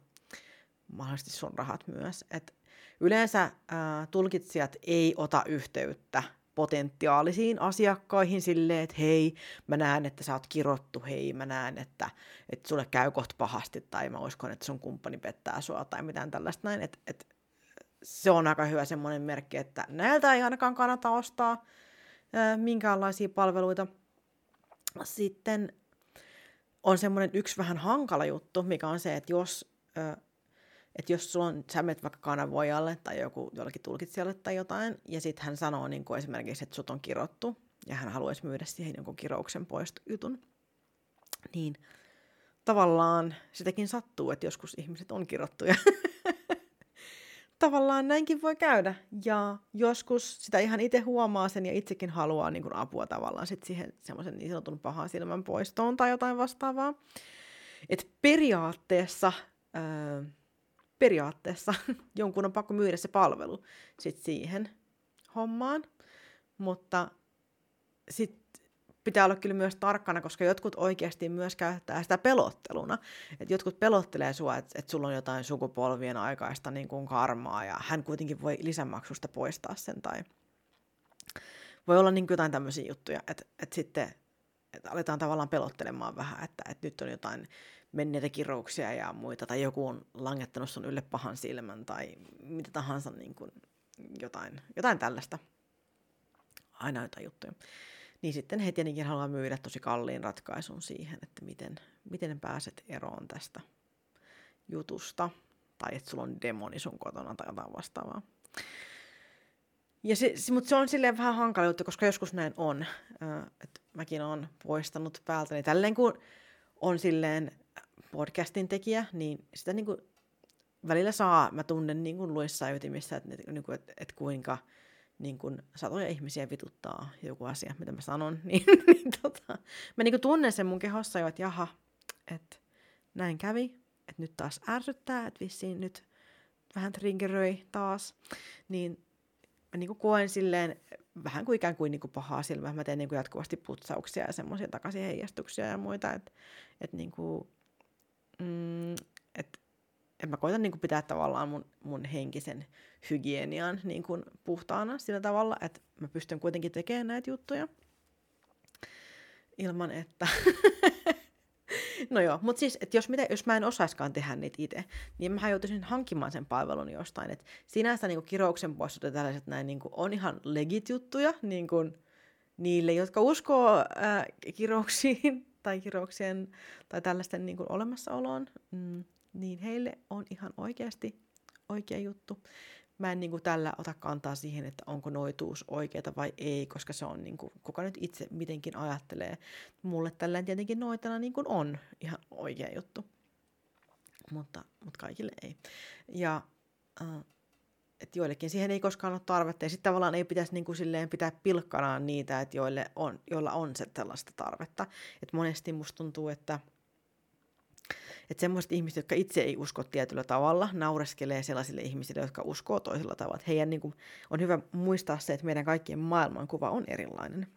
[0.87, 2.25] mahdollisesti sun rahat myös.
[2.31, 2.53] Et
[2.99, 6.23] yleensä ää, tulkitsijat ei ota yhteyttä
[6.57, 9.33] potentiaalisiin asiakkaihin silleen, että hei,
[9.67, 12.09] mä näen, että sä oot kirottu, hei, mä näen, että,
[12.49, 16.31] että sulle käy kohta pahasti, tai mä uskon, että sun kumppani pettää sua, tai mitään
[16.31, 17.25] tällaista näin, että, että
[18.03, 21.65] se on aika hyvä semmoinen merkki, että näiltä ei ainakaan kannata ostaa
[22.33, 23.87] ää, minkäänlaisia palveluita.
[25.03, 25.73] Sitten
[26.83, 30.17] on semmoinen yksi vähän hankala juttu, mikä on se, että jos, ö,
[30.97, 35.21] että jos sulla on, sä menet vaikka kanavoijalle tai joku, jollekin tulkitsijalle tai jotain, ja
[35.21, 38.93] sitten hän sanoo niin kuin esimerkiksi, että sut on kirottu, ja hän haluaisi myydä siihen
[38.97, 40.41] jonkun kirouksen poistojutun,
[41.55, 41.75] niin
[42.65, 45.75] tavallaan sitäkin sattuu, että joskus ihmiset on kirottuja.
[47.59, 48.95] tavallaan näinkin voi käydä.
[49.25, 53.63] Ja joskus sitä ihan itse huomaa sen ja itsekin haluaa niin kuin apua tavallaan sit
[53.63, 56.93] siihen semmoisen niin sanotun pahan silmän poistoon tai jotain vastaavaa.
[57.89, 59.33] Et periaatteessa,
[59.75, 60.23] öö,
[60.99, 61.73] periaatteessa
[62.15, 63.63] jonkun on pakko myydä se palvelu
[63.99, 64.69] sit siihen
[65.35, 65.83] hommaan,
[66.57, 67.11] mutta
[68.09, 68.47] sitten
[69.03, 72.97] pitää olla kyllä myös tarkkana, koska jotkut oikeasti myös käyttää sitä pelotteluna.
[73.39, 77.75] Et jotkut pelottelee sua, että et sulla on jotain sukupolvien aikaista niin kuin karmaa ja
[77.79, 80.01] hän kuitenkin voi lisämaksusta poistaa sen.
[80.01, 80.23] Tai
[81.87, 84.13] voi olla niin kuin jotain tämmöisiä juttuja, että et sitten
[84.73, 87.47] et aletaan tavallaan pelottelemaan vähän, että et nyt on jotain
[87.91, 93.11] menneitä kirouksia ja muita, tai joku on langettanut sun ylle pahan silmän, tai mitä tahansa
[93.11, 93.51] niin kuin
[94.21, 95.39] jotain, jotain tällaista.
[96.73, 97.53] Aina jotain juttuja
[98.21, 101.75] niin sitten he tietenkin haluaa myydä tosi kalliin ratkaisun siihen, että miten,
[102.09, 103.61] miten pääset eroon tästä
[104.67, 105.29] jutusta,
[105.77, 108.21] tai että sulla on demoni sun kotona tai jotain vastaavaa.
[110.03, 112.85] Ja se, mutta se on silleen vähän hankala juttu, koska joskus näin on.
[113.63, 115.63] että mäkin olen poistanut päältäni.
[115.63, 116.17] Tälleen kun
[116.81, 117.51] on silleen
[118.11, 119.97] podcastin tekijä, niin sitä niin kuin
[120.87, 124.57] välillä saa, mä tunnen niin kuin luissa ytimissä, että, niin kuin, että, että kuinka–
[125.19, 129.57] niin kun satoja ihmisiä vituttaa joku asia, mitä mä sanon, niin, niin tota,
[129.95, 131.67] mä niin tunnen sen mun kehossa jo, että jaha,
[132.35, 132.57] että
[133.13, 133.63] näin kävi,
[134.07, 136.03] että nyt taas ärsyttää, että vissiin nyt
[136.75, 138.15] vähän triggeröi taas,
[138.69, 139.05] niin
[139.73, 140.81] mä niin koen silleen
[141.23, 142.73] vähän kuin ikään kuin, niin kuin pahaa silmää.
[142.73, 146.31] Mä teen niin kuin jatkuvasti putsauksia ja semmoisia takaisin heijastuksia ja muita, että
[146.81, 147.47] et niin kuin,
[148.41, 148.93] mm,
[149.35, 149.59] et
[150.19, 152.65] että mä koitan niin kuin pitää tavallaan mun, mun henkisen
[153.09, 157.67] hygienian niin kuin puhtaana sillä tavalla, että mä pystyn kuitenkin tekemään näitä juttuja
[159.57, 160.27] ilman, että...
[162.09, 164.83] no joo, mutta siis, että jos, mitä, jos mä en osaiskaan tehdä niitä itse,
[165.17, 167.31] niin mä joutuisin hankkimaan sen palvelun jostain.
[167.31, 171.33] Et sinänsä niin kuin kirouksen poistot ja tällaiset näin niin kuin, on ihan legit juttuja
[171.41, 171.97] niin kuin,
[172.57, 174.25] niille, jotka uskoo ää,
[174.55, 176.47] kirouksiin tai kirouksien
[176.89, 178.47] tai tällaisten niin kuin, olemassaoloon.
[178.71, 179.03] Mm
[179.39, 181.19] niin heille on ihan oikeasti
[181.69, 182.43] oikea juttu.
[182.97, 186.93] Mä en niin kuin tällä ota kantaa siihen, että onko noituus oikeata vai ei, koska
[186.93, 189.37] se on, niin kuin, kuka nyt itse mitenkin ajattelee.
[189.81, 193.05] Mulle tällä tietenkin noitana niin kuin on ihan oikea juttu,
[194.31, 195.57] mutta, mutta kaikille ei.
[196.07, 196.41] Ja
[197.01, 197.07] äh,
[198.01, 201.09] että joillekin siihen ei koskaan ole tarvetta, ja sitten tavallaan ei pitäisi niin kuin silleen
[201.09, 204.85] pitää pilkkanaan niitä, että joille on, joilla on se tällaista tarvetta.
[205.23, 206.59] Että monesti musta tuntuu, että–
[208.29, 213.15] että semmoiset ihmiset, jotka itse ei usko tietyllä tavalla, naureskelee sellaisille ihmisille, jotka uskoo toisella
[213.15, 213.35] tavalla.
[213.35, 213.93] Että heidän niin kuin,
[214.29, 217.47] on hyvä muistaa se, että meidän kaikkien maailmankuva on erilainen.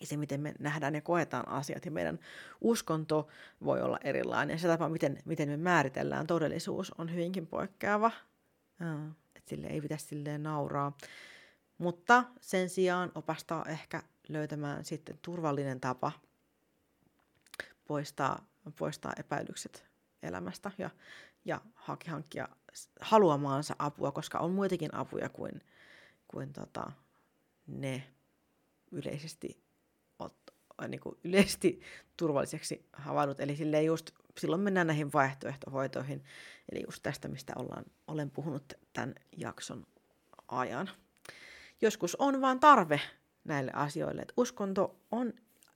[0.00, 1.84] Ja se, miten me nähdään ja koetaan asiat.
[1.84, 2.18] Ja meidän
[2.60, 3.28] uskonto
[3.64, 4.58] voi olla erilainen.
[4.58, 8.10] Se tapa, miten, miten me määritellään todellisuus, on hyvinkin poikkeava.
[9.36, 10.96] Että sille ei pitäisi silleen nauraa.
[11.78, 16.12] Mutta sen sijaan opastaa ehkä löytämään sitten turvallinen tapa
[17.86, 18.46] poistaa
[18.78, 19.84] poistaa epäilykset
[20.22, 20.90] elämästä ja,
[21.44, 22.48] ja haki hankkia
[23.00, 25.62] haluamaansa apua, koska on muitakin apuja kuin,
[26.28, 26.92] kuin tota,
[27.66, 28.10] ne
[28.92, 29.62] yleisesti,
[30.18, 30.36] ot,
[30.88, 31.80] niin kuin yleisesti
[32.16, 33.40] turvalliseksi havainnut.
[33.40, 36.24] Eli silleen just, silloin mennään näihin vaihtoehtohoitoihin,
[36.72, 39.86] eli just tästä, mistä ollaan, olen puhunut tämän jakson
[40.48, 40.90] ajan.
[41.80, 43.00] Joskus on vaan tarve
[43.44, 44.22] näille asioille.
[44.22, 45.32] että uskonto on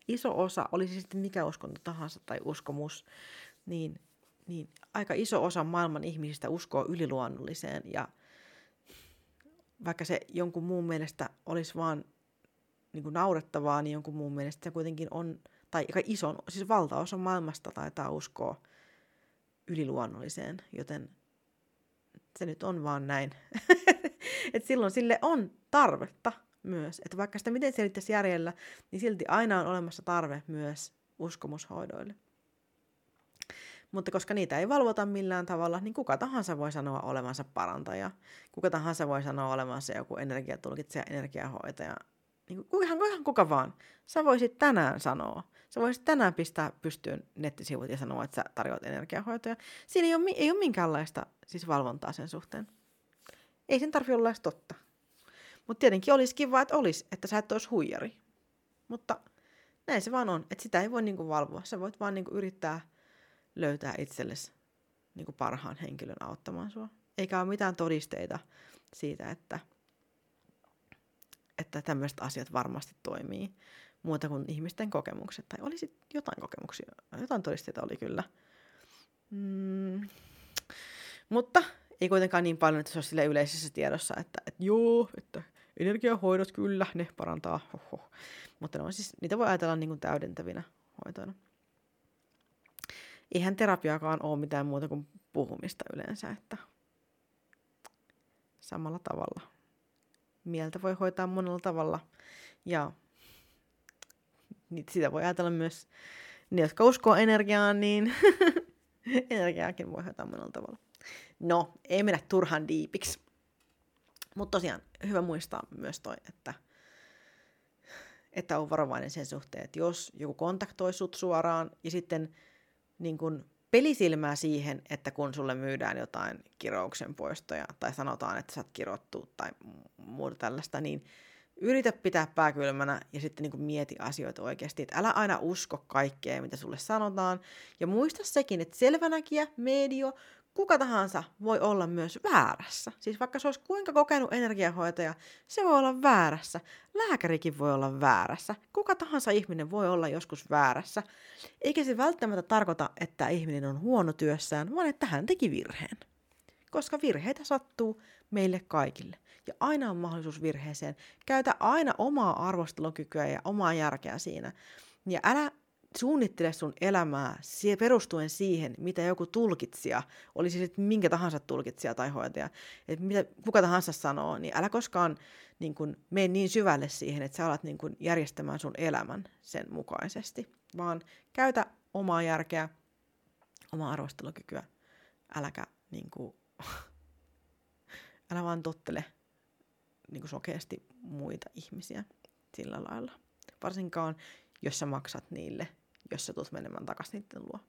[0.09, 3.05] iso osa, olisi sitten mikä uskonto tahansa tai uskomus,
[3.67, 4.01] niin,
[4.47, 8.09] niin aika iso osa maailman ihmisistä uskoo yliluonnolliseen ja
[9.85, 12.05] vaikka se jonkun muun mielestä olisi vaan
[12.93, 15.41] niin kuin naurettavaa, niin jonkun muun mielestä se kuitenkin on,
[15.71, 18.61] tai aika iso, siis valtaosa maailmasta taitaa uskoa
[19.67, 21.11] yliluonnolliseen, joten
[22.39, 23.31] se nyt on vaan näin.
[24.55, 27.01] Et silloin sille on tarvetta myös.
[27.05, 28.53] Että vaikka sitä miten selittäisi järjellä,
[28.91, 32.15] niin silti aina on olemassa tarve myös uskomushoidoille.
[33.93, 38.11] Mutta koska niitä ei valvota millään tavalla, niin kuka tahansa voi sanoa olevansa parantaja.
[38.53, 41.97] Kuka tahansa voi sanoa olevansa joku energiatulkitsija, energiahoitaja.
[42.49, 43.75] Niin ihan, ihan kuka vaan.
[44.07, 45.43] Sä voisit tänään sanoa.
[45.69, 49.57] Sä voisit tänään pistää pystyyn nettisivut ja sanoa, että sä tarjoat energiahoitoja.
[49.87, 52.69] Siinä ei ole, ei ole minkäänlaista siis valvontaa sen suhteen.
[53.69, 54.75] Ei sen tarvitse olla edes totta.
[55.67, 58.17] Mutta tietenkin olisi kiva, että olisi, että sä et olisi huijari.
[58.89, 59.21] Mutta
[59.87, 61.65] näin se vaan on, että sitä ei voi niinku valvoa.
[61.65, 62.81] Sä voit vaan niinku yrittää
[63.57, 64.53] löytää itsellesi
[65.15, 66.89] niinku parhaan henkilön auttamaan sua.
[67.19, 68.39] Eikä ole mitään todisteita
[68.95, 69.61] siitä, että,
[71.59, 73.55] että tämmöiset asiat varmasti toimii
[74.09, 75.45] muuta kuin ihmisten kokemukset.
[75.49, 76.89] Tai olisi jotain kokemuksia,
[77.21, 78.23] jotain todisteita oli kyllä.
[79.31, 80.09] Mm.
[81.29, 81.63] Mutta
[82.01, 85.43] ei kuitenkaan niin paljon, että se olisi sille yleisessä tiedossa, että, että joo, että
[85.81, 87.61] energiahoidot kyllä, ne parantaa.
[87.75, 88.11] Oho.
[88.61, 90.63] Mutta ne on siis, niitä voi ajatella niin kuin täydentävinä
[91.05, 91.35] hoitoina.
[93.35, 96.57] Eihän terapiakaan ole mitään muuta kuin puhumista yleensä, että
[98.61, 99.41] samalla tavalla.
[100.45, 102.01] Mieltä voi hoitaa monella tavalla
[102.65, 102.93] ja
[104.91, 105.89] sitä voi ajatella myös
[106.51, 108.15] ne, jotka uskoo energiaan, niin
[109.31, 110.79] energiaakin voi hoitaa monella tavalla.
[111.41, 113.21] No, ei mennä turhan diipiksi.
[114.35, 116.55] Mutta tosiaan hyvä muistaa myös toi, että,
[118.33, 122.35] että on varovainen sen suhteen, että jos joku kontaktoi sut suoraan ja sitten
[122.99, 128.61] niin kun pelisilmää siihen, että kun sulle myydään jotain kirouksen poistoja tai sanotaan, että sä
[128.61, 129.51] oot kirottu tai
[129.97, 131.05] muuta tällaista, niin
[131.61, 134.83] yritä pitää pää kylmänä ja sitten niin mieti asioita oikeasti.
[134.83, 137.41] Että älä aina usko kaikkea, mitä sulle sanotaan.
[137.81, 140.13] Ja muista sekin, että selvänäkijä, medio,
[140.55, 142.93] kuka tahansa voi olla myös väärässä.
[143.01, 145.15] Siis vaikka se olisi kuinka kokenut energiahoitaja,
[145.47, 146.61] se voi olla väärässä.
[146.95, 148.55] Lääkärikin voi olla väärässä.
[148.73, 151.03] Kuka tahansa ihminen voi olla joskus väärässä.
[151.63, 155.99] Eikä se välttämättä tarkoita, että ihminen on huono työssään, vaan että hän teki virheen.
[156.71, 159.17] Koska virheitä sattuu meille kaikille.
[159.49, 160.97] Ja aina on mahdollisuus virheeseen.
[161.27, 164.53] Käytä aina omaa arvostelukykyä ja omaa järkeä siinä.
[165.07, 165.51] Ja älä
[165.97, 167.39] suunnittele sun elämää
[167.79, 170.03] perustuen siihen, mitä joku tulkitsija,
[170.35, 172.51] olisi sitten minkä tahansa tulkitsija tai hoitaja,
[172.89, 175.17] että mitä kuka tahansa sanoo, niin älä koskaan
[175.59, 179.67] niin kun, mene niin syvälle siihen, että sä alat niin kun, järjestämään sun elämän sen
[179.71, 181.01] mukaisesti, vaan
[181.33, 182.69] käytä omaa järkeä,
[183.73, 184.63] omaa arvostelukykyä,
[185.35, 186.35] äläkä niin kun,
[188.31, 189.05] älä vaan tottele
[190.11, 192.05] niin kuin sokeasti muita ihmisiä
[192.57, 193.13] sillä lailla.
[193.63, 194.17] Varsinkaan,
[194.63, 195.69] jos sä maksat niille,
[196.11, 197.61] jos sä tulet menemään takaisin niiden luo.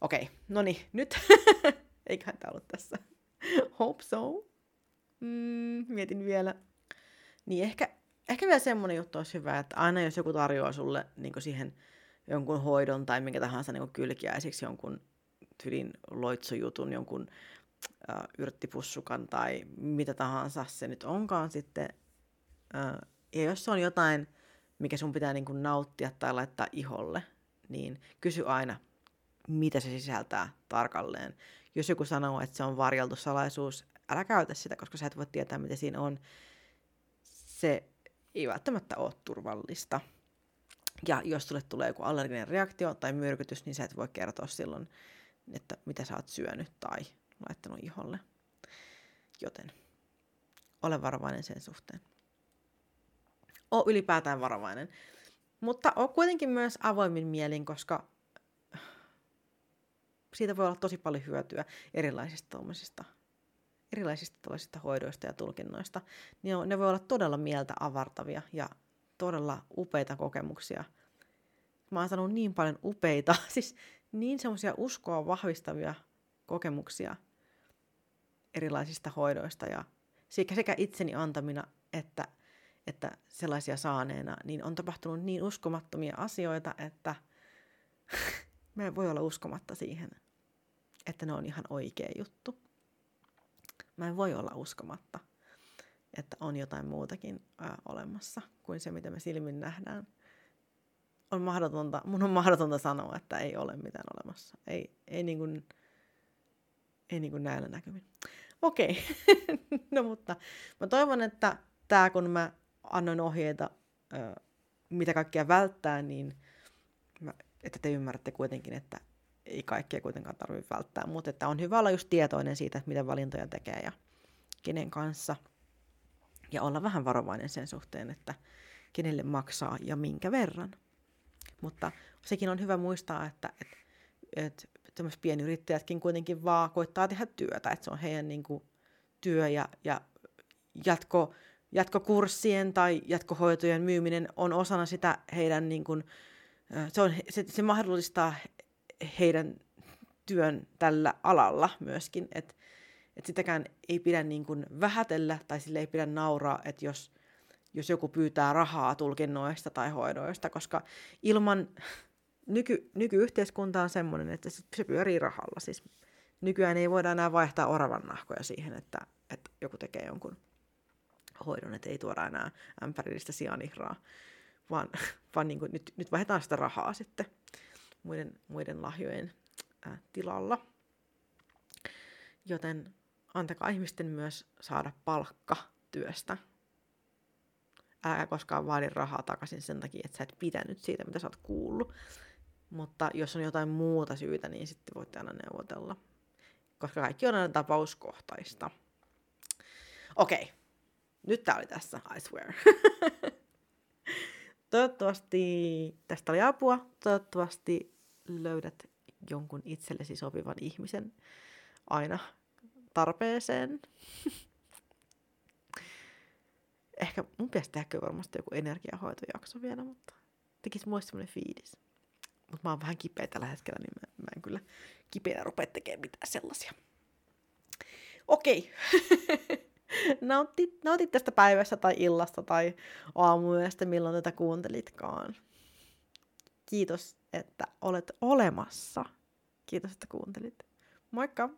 [0.00, 1.18] Okei, no niin, nyt.
[2.06, 2.98] Eiköhän tää ollut tässä.
[3.78, 4.32] Hope so.
[5.20, 6.54] Mm, mietin vielä.
[7.46, 7.88] Niin ehkä,
[8.28, 11.74] ehkä vielä semmonen juttu olisi hyvä, että aina jos joku tarjoaa sulle niin siihen
[12.26, 15.00] jonkun hoidon tai minkä tahansa niin kylkiäisiksi jonkun
[15.62, 17.26] tylin loitsujutun, jonkun
[18.10, 21.88] äh, yrttipussukan tai mitä tahansa se nyt onkaan sitten.
[22.76, 24.28] Äh, ja jos se on jotain,
[24.78, 27.22] mikä sun pitää niin kuin nauttia tai laittaa iholle,
[27.68, 28.80] niin kysy aina,
[29.48, 31.34] mitä se sisältää tarkalleen.
[31.74, 35.26] Jos joku sanoo, että se on varjeltu salaisuus, älä käytä sitä, koska sä et voi
[35.26, 36.18] tietää, mitä siinä on.
[37.22, 37.84] Se
[38.34, 40.00] ei välttämättä ole turvallista.
[41.08, 44.88] Ja jos sulle tulee joku allerginen reaktio tai myrkytys, niin sä et voi kertoa silloin,
[45.52, 46.98] että mitä sä oot syönyt tai
[47.48, 48.20] laittanut iholle.
[49.40, 49.72] Joten
[50.82, 52.00] ole varovainen sen suhteen.
[53.70, 54.88] O ylipäätään varovainen.
[55.60, 58.08] Mutta on kuitenkin myös avoimin mielin, koska
[60.34, 61.64] siitä voi olla tosi paljon hyötyä
[61.94, 62.58] erilaisista
[63.92, 66.00] erilaisista tällaisista hoidoista ja tulkinnoista.
[66.42, 68.68] Niin ne voi olla todella mieltä avartavia ja
[69.18, 70.84] todella upeita kokemuksia.
[71.90, 73.76] Mä oon sanonut niin paljon upeita, siis
[74.12, 75.94] niin semmoisia uskoa vahvistavia
[76.46, 77.16] kokemuksia–
[78.54, 79.84] erilaisista hoidoista ja
[80.28, 82.28] sekä itseni antamina että,
[82.86, 87.14] että sellaisia saaneena, niin on tapahtunut niin uskomattomia asioita, että
[88.74, 90.10] me voi olla uskomatta siihen,
[91.06, 92.58] että ne on ihan oikea juttu.
[93.96, 95.18] Mä en voi olla uskomatta,
[96.16, 100.06] että on jotain muutakin ää, olemassa kuin se, mitä me silmin nähdään.
[101.30, 104.58] On mahdotonta, mun on mahdotonta sanoa, että ei ole mitään olemassa.
[104.66, 105.66] Ei, ei, niin kuin,
[107.10, 108.04] ei niin kuin näillä näkymin.
[108.62, 109.04] Okei,
[109.42, 109.58] okay.
[109.90, 110.36] no mutta
[110.80, 111.56] mä toivon, että
[111.88, 112.52] tämä kun mä
[112.82, 113.70] annoin ohjeita,
[114.90, 116.36] mitä kaikkea välttää, niin
[117.20, 119.00] mä, että te ymmärrätte kuitenkin, että
[119.46, 123.06] ei kaikkea kuitenkaan tarvitse välttää, mutta että on hyvä olla just tietoinen siitä, että mitä
[123.06, 123.92] valintoja tekee ja
[124.62, 125.36] kenen kanssa.
[126.52, 128.34] Ja olla vähän varovainen sen suhteen, että
[128.92, 130.70] kenelle maksaa ja minkä verran.
[131.60, 131.92] Mutta
[132.26, 133.76] sekin on hyvä muistaa, että, että,
[134.36, 134.64] että
[134.98, 138.62] tämmöiset pienyrittäjätkin kuitenkin vaan koittaa tehdä työtä, että se on heidän niin kuin,
[139.20, 140.00] työ ja, ja
[140.86, 141.34] jatko,
[141.72, 146.04] jatkokurssien tai jatkohoitojen myyminen on osana sitä heidän, niin kuin,
[146.92, 148.34] se, on, se, se mahdollistaa
[149.18, 149.54] heidän
[150.26, 152.54] työn tällä alalla myöskin, että
[153.16, 157.12] et sitäkään ei pidä niin kuin vähätellä tai sille ei pidä nauraa, että jos
[157.74, 160.82] jos joku pyytää rahaa tulkinnoista tai hoidoista, koska
[161.22, 161.68] ilman
[162.48, 165.60] nyky, nykyyhteiskunta on semmoinen, että se pyörii rahalla.
[165.60, 165.82] Siis
[166.40, 168.98] nykyään ei voida enää vaihtaa oravan nahkoja siihen, että,
[169.30, 170.36] että joku tekee jonkun
[171.46, 172.50] hoidon, että ei tuoda enää
[172.84, 173.96] ämpärillistä sianihraa,
[174.70, 174.88] vaan,
[175.34, 177.26] vaan niin kuin nyt, nyt vaihdetaan sitä rahaa sitten
[178.02, 179.32] muiden, muiden lahjojen
[179.86, 180.66] ää, tilalla.
[182.44, 182.94] Joten
[183.34, 185.56] antakaa ihmisten myös saada palkka
[185.90, 186.36] työstä.
[188.04, 191.38] Älä koskaan vaadi rahaa takaisin sen takia, että sä et pitänyt siitä, mitä sä oot
[191.42, 191.92] kuullut.
[192.70, 195.96] Mutta jos on jotain muuta syytä, niin sitten voitte aina neuvotella.
[196.78, 198.70] Koska kaikki on aina tapauskohtaista.
[200.16, 200.54] Okei, okay.
[201.26, 202.52] nyt tää oli tässä, I swear.
[204.70, 206.86] Toivottavasti tästä oli apua.
[207.02, 207.94] Toivottavasti
[208.28, 208.90] löydät
[209.30, 211.12] jonkun itsellesi sopivan ihmisen
[211.90, 212.18] aina
[212.94, 213.80] tarpeeseen.
[217.02, 220.14] Ehkä mun pitäisi tehdä varmasti joku energiahoitojakso vielä, mutta
[220.62, 221.76] tekisi muista semmoinen fiilis.
[222.50, 224.60] Mutta mä oon vähän kipeä tällä hetkellä, niin mä, mä en kyllä
[225.10, 226.72] kipeänä rupea tekemään mitään sellaisia.
[228.28, 228.72] Okei.
[230.20, 232.74] nautit, nautit tästä päivästä tai illasta tai
[233.14, 235.36] aamuyöstä, milloin tätä kuuntelitkaan.
[236.66, 239.04] Kiitos, että olet olemassa.
[239.66, 240.58] Kiitos, että kuuntelit.
[241.10, 241.50] Moikka!